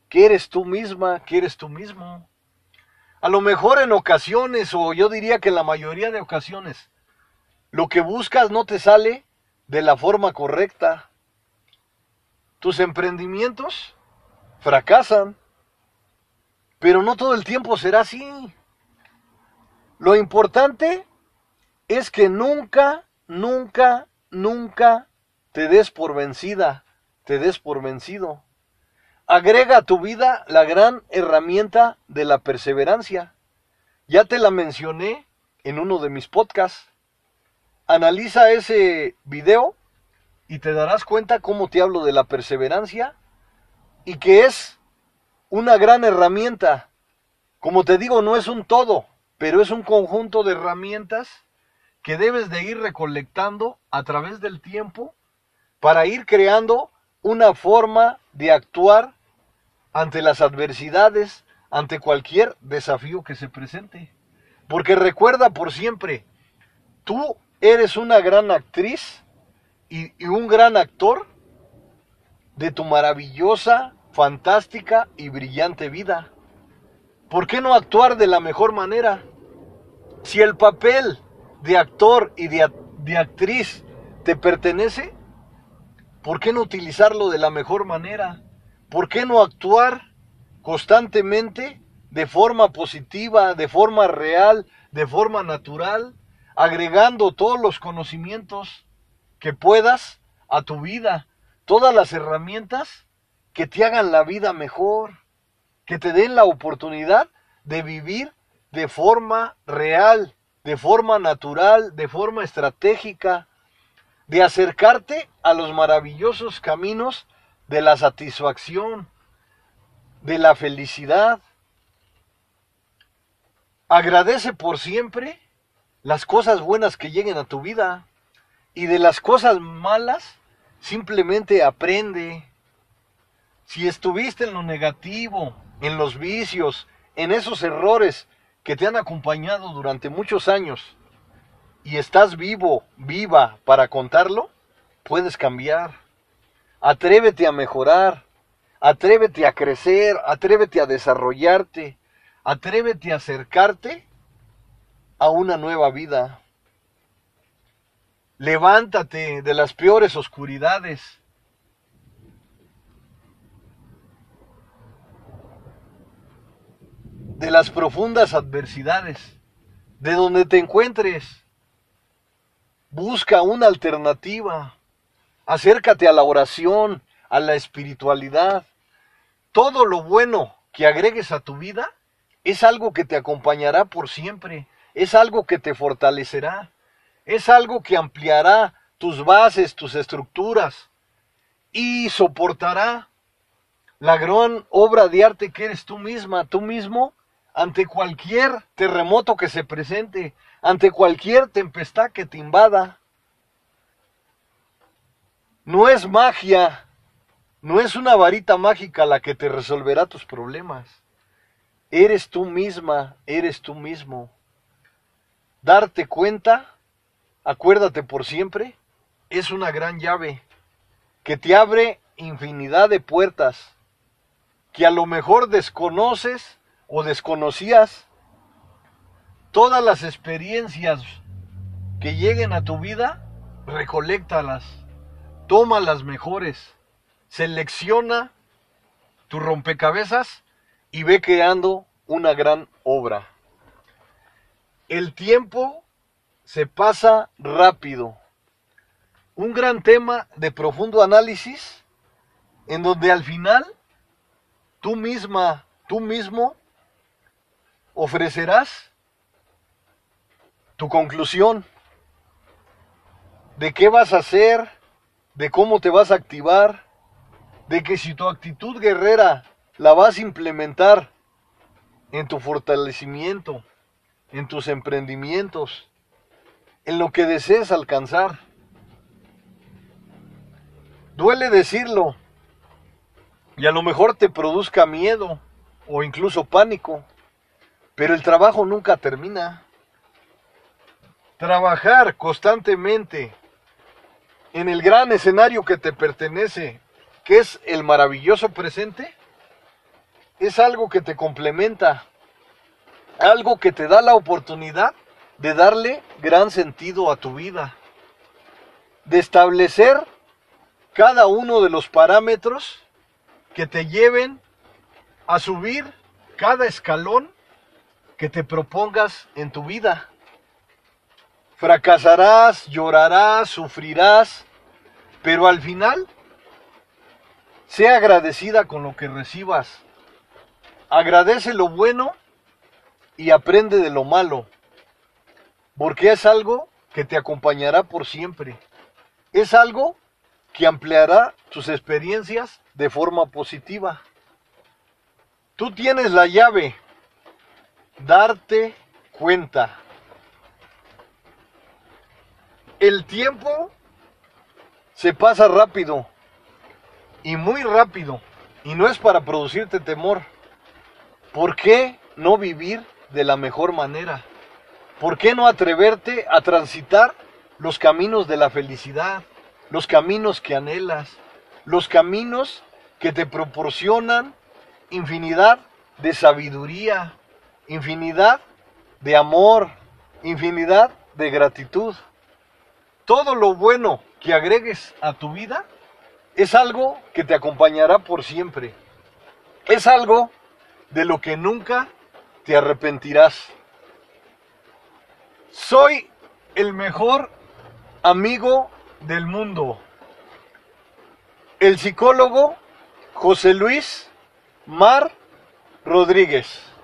que 0.09 0.25
eres 0.27 0.49
tú 0.49 0.65
misma, 0.65 1.25
que 1.25 1.39
eres 1.39 1.57
tú 1.57 1.69
mismo. 1.69 2.29
A 3.21 3.29
lo 3.29 3.41
mejor 3.41 3.81
en 3.81 3.93
ocasiones, 3.93 4.73
o 4.75 4.93
yo 4.93 5.09
diría 5.09 5.41
que 5.41 5.49
en 5.49 5.57
la 5.57 5.65
mayoría 5.65 6.11
de 6.11 6.21
ocasiones, 6.21 6.91
lo 7.71 7.89
que 7.89 8.01
buscas 8.01 8.51
no 8.51 8.65
te 8.65 8.79
sale 8.79 9.25
de 9.67 9.83
la 9.83 9.97
forma 9.97 10.33
correcta. 10.33 11.11
Tus 12.61 12.81
emprendimientos 12.81 13.95
fracasan, 14.61 15.37
pero 16.79 17.03
no 17.03 17.17
todo 17.17 17.35
el 17.35 17.45
tiempo 17.45 17.77
será 17.77 18.01
así. 18.01 18.55
Lo 19.99 20.15
importante 20.15 21.07
es 21.89 22.11
que 22.11 22.29
nunca, 22.29 23.05
nunca, 23.27 24.07
nunca 24.31 25.09
te 25.53 25.69
des 25.69 25.91
por 25.91 26.15
vencida, 26.15 26.86
te 27.27 27.41
des 27.41 27.59
por 27.59 27.83
vencido. 27.83 28.45
Agrega 29.27 29.79
a 29.79 29.83
tu 29.83 29.99
vida 29.99 30.45
la 30.47 30.65
gran 30.65 31.03
herramienta 31.11 31.99
de 32.07 32.25
la 32.25 32.39
perseverancia. 32.39 33.35
Ya 34.07 34.25
te 34.25 34.39
la 34.39 34.53
mencioné 34.53 35.27
en 35.65 35.81
uno 35.81 35.99
de 35.99 36.09
mis 36.09 36.29
podcasts. 36.29 36.89
Analiza 37.89 38.53
ese 38.53 39.17
video 39.25 39.75
y 40.47 40.61
te 40.61 40.73
darás 40.73 41.05
cuenta 41.05 41.41
cómo 41.41 41.67
te 41.67 41.83
hablo 41.83 42.05
de 42.05 42.13
la 42.13 42.23
perseverancia 42.23 43.17
y 44.05 44.19
que 44.19 44.45
es 44.45 44.79
una 45.51 45.79
gran 45.79 46.05
herramienta. 46.05 46.91
Como 47.59 47.83
te 47.83 47.99
digo, 47.99 48.23
no 48.23 48.37
es 48.37 48.47
un 48.47 48.65
todo, 48.65 49.05
pero 49.37 49.61
es 49.61 49.73
un 49.73 49.83
conjunto 49.83 50.45
de 50.45 50.53
herramientas 50.53 51.29
que 52.03 52.17
debes 52.17 52.51
de 52.51 52.63
ir 52.63 52.79
recolectando 52.79 53.81
a 53.91 54.05
través 54.05 54.39
del 54.39 54.61
tiempo 54.61 55.13
para 55.81 56.07
ir 56.07 56.25
creando 56.25 56.93
una 57.27 57.55
forma 57.55 58.21
de 58.35 58.53
actuar 58.53 59.15
ante 59.93 60.23
las 60.23 60.41
adversidades, 60.41 61.45
ante 61.71 61.99
cualquier 61.99 62.57
desafío 62.61 63.25
que 63.25 63.35
se 63.35 63.49
presente. 63.49 64.15
Porque 64.69 64.95
recuerda 64.95 65.51
por 65.51 65.73
siempre, 65.73 66.25
tú 67.03 67.37
eres 67.61 67.97
una 67.97 68.21
gran 68.21 68.53
actriz 68.53 69.25
y, 69.89 70.25
un 70.25 70.47
gran 70.47 70.77
actor 70.77 71.27
de 72.55 72.71
tu 72.71 72.85
maravillosa, 72.85 73.95
fantástica 74.13 75.09
y 75.17 75.29
brillante 75.29 75.89
vida. 75.89 76.31
¿Por 77.29 77.49
qué 77.49 77.61
no 77.61 77.75
actuar 77.75 78.19
de 78.19 78.29
la 78.29 78.39
mejor 78.39 78.73
manera? 78.73 79.25
Si 80.23 80.41
el 80.41 80.57
papel 80.57 81.19
de 81.63 81.77
actor 81.77 82.33
y 82.37 82.47
de, 82.47 82.71
de 82.99 83.19
actriz 83.19 83.83
te 84.23 84.37
pertenece, 84.37 85.16
¿por 86.27 86.41
qué 86.41 86.53
no 86.53 86.61
utilizarlo 86.61 87.31
de 87.31 87.39
la 87.39 87.51
mejor 87.51 87.85
manera? 87.85 88.43
¿Por 88.91 89.09
qué 89.09 89.25
no 89.25 89.41
actuar 89.43 90.11
constantemente 90.61 91.81
de 92.11 92.27
forma 92.27 92.73
positiva, 92.73 93.55
de 93.55 93.69
forma 93.69 94.09
real, 94.09 94.67
de 94.91 95.07
forma 95.07 95.45
natural, 95.45 96.17
agregando 96.57 97.33
todos 97.33 97.61
los 97.61 97.79
conocimientos 97.79 98.89
que 99.39 99.53
puedas 99.53 100.21
a 100.49 100.63
tu 100.63 100.81
vida, 100.81 101.29
todas 101.65 101.95
las 101.95 102.13
herramientas 102.13 103.07
que 103.53 103.69
te 103.69 103.85
hagan 103.85 104.11
la 104.11 104.25
vida 104.25 104.53
mejor, 104.53 105.19
que 105.85 106.01
te 106.01 106.13
den 106.13 106.35
la 106.35 106.43
oportunidad 106.43 107.29
de 107.63 107.83
vivir 107.83 108.35
de 108.73 108.89
forma 108.89 109.59
real, 109.65 110.35
de 110.65 110.77
forma 110.77 111.21
natural, 111.21 111.95
de 111.95 112.09
forma 112.09 112.43
estratégica, 112.43 113.47
de 114.27 114.43
acercarte 114.43 115.29
a 115.43 115.55
los 115.55 115.73
maravillosos 115.73 116.61
caminos 116.61 117.27
de 117.69 117.81
la 117.81 117.97
satisfacción, 117.97 119.09
de 120.23 120.39
la 120.39 120.55
felicidad. 120.55 121.41
Agradece 123.89 124.53
por 124.53 124.79
siempre 124.79 125.41
las 126.03 126.27
cosas 126.27 126.61
buenas 126.61 126.97
que 126.97 127.11
lleguen 127.11 127.39
a 127.39 127.45
tu 127.45 127.61
vida 127.61 128.07
y 128.75 128.87
de 128.87 128.99
las 128.99 129.21
cosas 129.21 129.61
malas 129.61 130.37
simplemente 130.81 131.63
aprende. 131.63 132.49
Si 133.65 133.87
estuviste 133.87 134.45
en 134.45 134.55
lo 134.55 134.63
negativo, 134.63 135.57
en 135.81 135.97
los 135.99 136.19
vicios, 136.19 136.89
en 137.15 137.33
esos 137.33 137.63
errores 137.63 138.29
que 138.63 138.77
te 138.77 138.87
han 138.87 138.97
acompañado 138.97 139.73
durante 139.73 140.09
muchos 140.09 140.49
años 140.49 140.96
y 141.87 141.99
estás 141.99 142.37
vivo, 142.37 142.83
viva 142.97 143.61
para 143.65 143.87
contarlo, 143.87 144.51
puedes 145.05 145.37
cambiar. 145.37 145.93
Atrévete 146.81 147.47
a 147.47 147.53
mejorar, 147.53 148.25
atrévete 148.81 149.47
a 149.47 149.53
crecer, 149.53 150.17
atrévete 150.27 150.81
a 150.81 150.87
desarrollarte, 150.87 151.97
atrévete 152.43 153.13
a 153.13 153.17
acercarte 153.17 154.05
a 155.17 155.31
una 155.31 155.57
nueva 155.59 155.93
vida. 155.93 156.41
Levántate 158.37 159.43
de 159.43 159.55
las 159.55 159.73
peores 159.73 160.17
oscuridades 160.17 161.21
de 167.37 167.53
las 167.53 167.71
profundas 167.71 168.35
adversidades, 168.35 169.39
de 170.01 170.15
donde 170.15 170.47
te 170.47 170.59
encuentres. 170.59 171.46
Busca 172.97 173.43
una 173.43 173.67
alternativa. 173.67 174.75
Acércate 175.45 176.09
a 176.09 176.15
la 176.15 176.23
oración, 176.23 177.03
a 177.29 177.41
la 177.41 177.55
espiritualidad. 177.55 178.65
Todo 179.53 179.85
lo 179.85 180.03
bueno 180.03 180.57
que 180.73 180.87
agregues 180.87 181.31
a 181.31 181.41
tu 181.41 181.59
vida 181.59 181.93
es 182.43 182.63
algo 182.63 182.95
que 182.95 183.05
te 183.05 183.17
acompañará 183.17 183.85
por 183.85 184.09
siempre, 184.09 184.67
es 184.95 185.15
algo 185.15 185.45
que 185.45 185.59
te 185.59 185.75
fortalecerá, 185.75 186.71
es 187.27 187.51
algo 187.51 187.83
que 187.83 187.99
ampliará 187.99 188.73
tus 188.97 189.23
bases, 189.27 189.75
tus 189.75 189.95
estructuras 189.95 190.89
y 191.73 192.09
soportará 192.09 193.11
la 193.99 194.17
gran 194.17 194.65
obra 194.71 195.09
de 195.09 195.23
arte 195.23 195.53
que 195.53 195.67
eres 195.67 195.85
tú 195.85 195.99
misma, 195.99 196.47
tú 196.47 196.63
mismo 196.63 197.13
ante 197.53 197.85
cualquier 197.85 198.53
terremoto 198.75 199.37
que 199.37 199.51
se 199.51 199.65
presente, 199.65 200.33
ante 200.67 200.91
cualquier 200.91 201.47
tempestad 201.47 202.11
que 202.11 202.27
te 202.27 202.39
invada. 202.39 202.99
No 205.65 205.89
es 205.89 206.09
magia, 206.09 206.87
no 207.61 207.79
es 207.79 207.95
una 207.95 208.17
varita 208.17 208.57
mágica 208.57 209.07
la 209.07 209.21
que 209.21 209.37
te 209.37 209.49
resolverá 209.49 210.07
tus 210.07 210.25
problemas. 210.25 210.89
Eres 211.93 212.29
tú 212.29 212.47
misma, 212.47 213.15
eres 213.27 213.63
tú 213.63 213.77
mismo. 213.77 214.29
Darte 215.63 216.09
cuenta, 216.09 216.75
acuérdate 217.45 218.03
por 218.03 218.25
siempre, 218.25 218.77
es 219.31 219.53
una 219.53 219.71
gran 219.71 220.01
llave 220.01 220.43
que 221.23 221.37
te 221.37 221.55
abre 221.55 222.01
infinidad 222.17 222.89
de 222.89 222.99
puertas 222.99 223.73
que 224.73 224.85
a 224.85 224.91
lo 224.91 225.07
mejor 225.07 225.49
desconoces 225.49 226.59
o 226.89 227.05
desconocías, 227.05 228.09
todas 229.57 229.83
las 229.83 230.03
experiencias 230.03 231.01
que 231.99 232.15
lleguen 232.15 232.53
a 232.53 232.63
tu 232.63 232.79
vida, 232.79 233.27
recolectalas, 233.67 234.63
toma 235.47 235.81
las 235.81 236.03
mejores, 236.03 236.75
selecciona 237.31 238.33
tu 239.29 239.41
rompecabezas 239.41 240.45
y 240.91 241.05
ve 241.05 241.23
creando 241.23 241.87
una 242.07 242.35
gran 242.35 242.69
obra. 242.83 243.29
El 244.91 245.15
tiempo 245.15 245.83
se 246.45 246.67
pasa 246.67 247.31
rápido. 247.39 248.15
Un 249.37 249.55
gran 249.55 249.83
tema 249.83 250.29
de 250.37 250.53
profundo 250.53 251.03
análisis 251.03 251.83
en 252.67 252.83
donde 252.83 253.11
al 253.11 253.25
final 253.25 253.65
tú 254.83 254.97
misma, 254.97 255.65
tú 255.89 256.01
mismo 256.01 256.57
ofrecerás 257.95 258.93
tu 260.77 260.89
conclusión 260.89 261.65
de 263.57 263.73
qué 263.73 263.89
vas 263.89 264.13
a 264.13 264.19
hacer, 264.19 264.69
de 265.35 265.51
cómo 265.51 265.81
te 265.81 265.91
vas 265.91 266.11
a 266.11 266.15
activar, 266.15 266.85
de 267.69 267.83
que 267.83 267.97
si 267.97 268.15
tu 268.15 268.29
actitud 268.29 268.81
guerrera 268.81 269.45
la 269.79 269.95
vas 269.95 270.19
a 270.19 270.23
implementar 270.23 271.11
en 272.13 272.29
tu 272.29 272.39
fortalecimiento, 272.39 273.65
en 274.33 274.49
tus 274.49 274.69
emprendimientos, 274.69 275.89
en 276.85 276.99
lo 276.99 277.11
que 277.11 277.27
desees 277.27 277.73
alcanzar. 277.73 278.39
Duele 281.17 281.51
decirlo 281.51 282.15
y 283.57 283.67
a 283.67 283.73
lo 283.73 283.83
mejor 283.83 284.15
te 284.15 284.29
produzca 284.29 284.87
miedo 284.87 285.41
o 285.89 286.03
incluso 286.03 286.45
pánico, 286.45 287.03
pero 287.95 288.15
el 288.15 288.23
trabajo 288.23 288.67
nunca 288.67 288.97
termina. 288.97 289.66
Trabajar 291.39 292.17
constantemente 292.17 293.35
en 294.55 294.71
el 294.71 294.81
gran 294.81 295.13
escenario 295.13 295.65
que 295.65 295.77
te 295.77 295.93
pertenece, 295.93 296.81
que 297.25 297.39
es 297.39 297.61
el 297.67 297.85
maravilloso 297.85 298.49
presente, 298.49 299.15
es 300.39 300.59
algo 300.59 300.89
que 300.89 301.03
te 301.03 301.15
complementa, 301.15 302.07
algo 303.19 303.59
que 303.59 303.73
te 303.73 303.87
da 303.87 304.01
la 304.01 304.15
oportunidad 304.15 304.95
de 305.39 305.53
darle 305.53 306.03
gran 306.21 306.51
sentido 306.51 307.11
a 307.11 307.17
tu 307.17 307.35
vida, 307.35 307.75
de 309.05 309.19
establecer 309.19 309.99
cada 310.95 311.27
uno 311.27 311.61
de 311.61 311.69
los 311.69 311.89
parámetros 311.89 312.83
que 313.53 313.67
te 313.67 313.87
lleven 313.87 314.41
a 315.27 315.39
subir 315.39 315.93
cada 316.37 316.67
escalón 316.67 317.31
que 318.17 318.31
te 318.31 318.45
propongas 318.45 319.29
en 319.35 319.51
tu 319.51 319.63
vida. 319.65 320.09
Fracasarás, 321.57 322.67
llorarás, 322.67 323.49
sufrirás, 323.49 324.45
pero 325.23 325.47
al 325.47 325.63
final, 325.63 326.07
sea 327.67 327.97
agradecida 327.97 328.67
con 328.67 328.83
lo 328.83 328.95
que 328.95 329.09
recibas. 329.09 329.81
Agradece 330.91 331.55
lo 331.55 331.69
bueno 331.69 332.15
y 333.17 333.31
aprende 333.31 333.79
de 333.79 333.89
lo 333.89 334.05
malo, 334.05 334.47
porque 335.79 336.13
es 336.13 336.27
algo 336.27 336.69
que 336.93 337.05
te 337.05 337.17
acompañará 337.17 337.85
por 337.85 338.05
siempre. 338.05 338.59
Es 339.33 339.55
algo 339.55 339.97
que 340.53 340.67
ampliará 340.67 341.35
tus 341.51 341.69
experiencias 341.69 342.61
de 342.75 342.91
forma 342.91 343.27
positiva. 343.27 344.03
Tú 345.57 345.71
tienes 345.71 346.11
la 346.11 346.27
llave, 346.27 346.77
darte 347.99 348.75
cuenta. 349.13 349.79
El 352.79 353.07
tiempo 353.07 353.71
se 354.93 355.15
pasa 355.15 355.49
rápido 355.49 356.07
y 357.23 357.37
muy 357.37 357.63
rápido 357.63 358.21
y 358.65 358.75
no 358.75 358.87
es 358.87 358.99
para 358.99 359.23
producirte 359.23 359.81
temor. 359.81 360.21
¿Por 361.33 361.57
qué 361.57 361.99
no 362.17 362.37
vivir 362.37 362.85
de 363.11 363.25
la 363.25 363.39
mejor 363.39 363.73
manera? 363.73 364.25
¿Por 365.01 365.17
qué 365.17 365.35
no 365.35 365.47
atreverte 365.47 366.27
a 366.31 366.43
transitar 366.43 367.15
los 367.59 367.79
caminos 367.79 368.29
de 368.29 368.37
la 368.37 368.51
felicidad, 368.51 369.23
los 369.71 369.87
caminos 369.87 370.43
que 370.43 370.55
anhelas, 370.55 371.09
los 371.65 371.89
caminos 371.89 372.63
que 372.99 373.11
te 373.11 373.25
proporcionan 373.25 374.35
infinidad 374.91 375.61
de 375.97 376.13
sabiduría, 376.13 377.15
infinidad 377.69 378.41
de 379.01 379.17
amor, 379.17 379.71
infinidad 380.23 380.91
de 381.15 381.31
gratitud? 381.31 381.95
Todo 383.07 383.37
lo 383.37 383.55
bueno 383.55 384.03
que 384.21 384.35
agregues 384.35 384.93
a 385.01 385.13
tu 385.13 385.33
vida 385.33 385.65
es 386.35 386.57
algo 386.57 387.01
que 387.15 387.23
te 387.23 387.35
acompañará 387.35 388.01
por 388.01 388.25
siempre. 388.25 388.75
Es 389.65 389.87
algo 389.87 390.31
de 390.91 391.05
lo 391.05 391.21
que 391.21 391.37
nunca 391.37 391.87
te 392.45 392.57
arrepentirás. 392.57 393.53
Soy 395.53 396.11
el 396.57 396.73
mejor 396.73 397.31
amigo 398.03 398.71
del 399.03 399.27
mundo. 399.27 399.79
El 401.61 401.79
psicólogo 401.79 402.57
José 403.15 403.55
Luis 403.55 404.11
Mar 404.67 405.13
Rodríguez. 405.85 406.76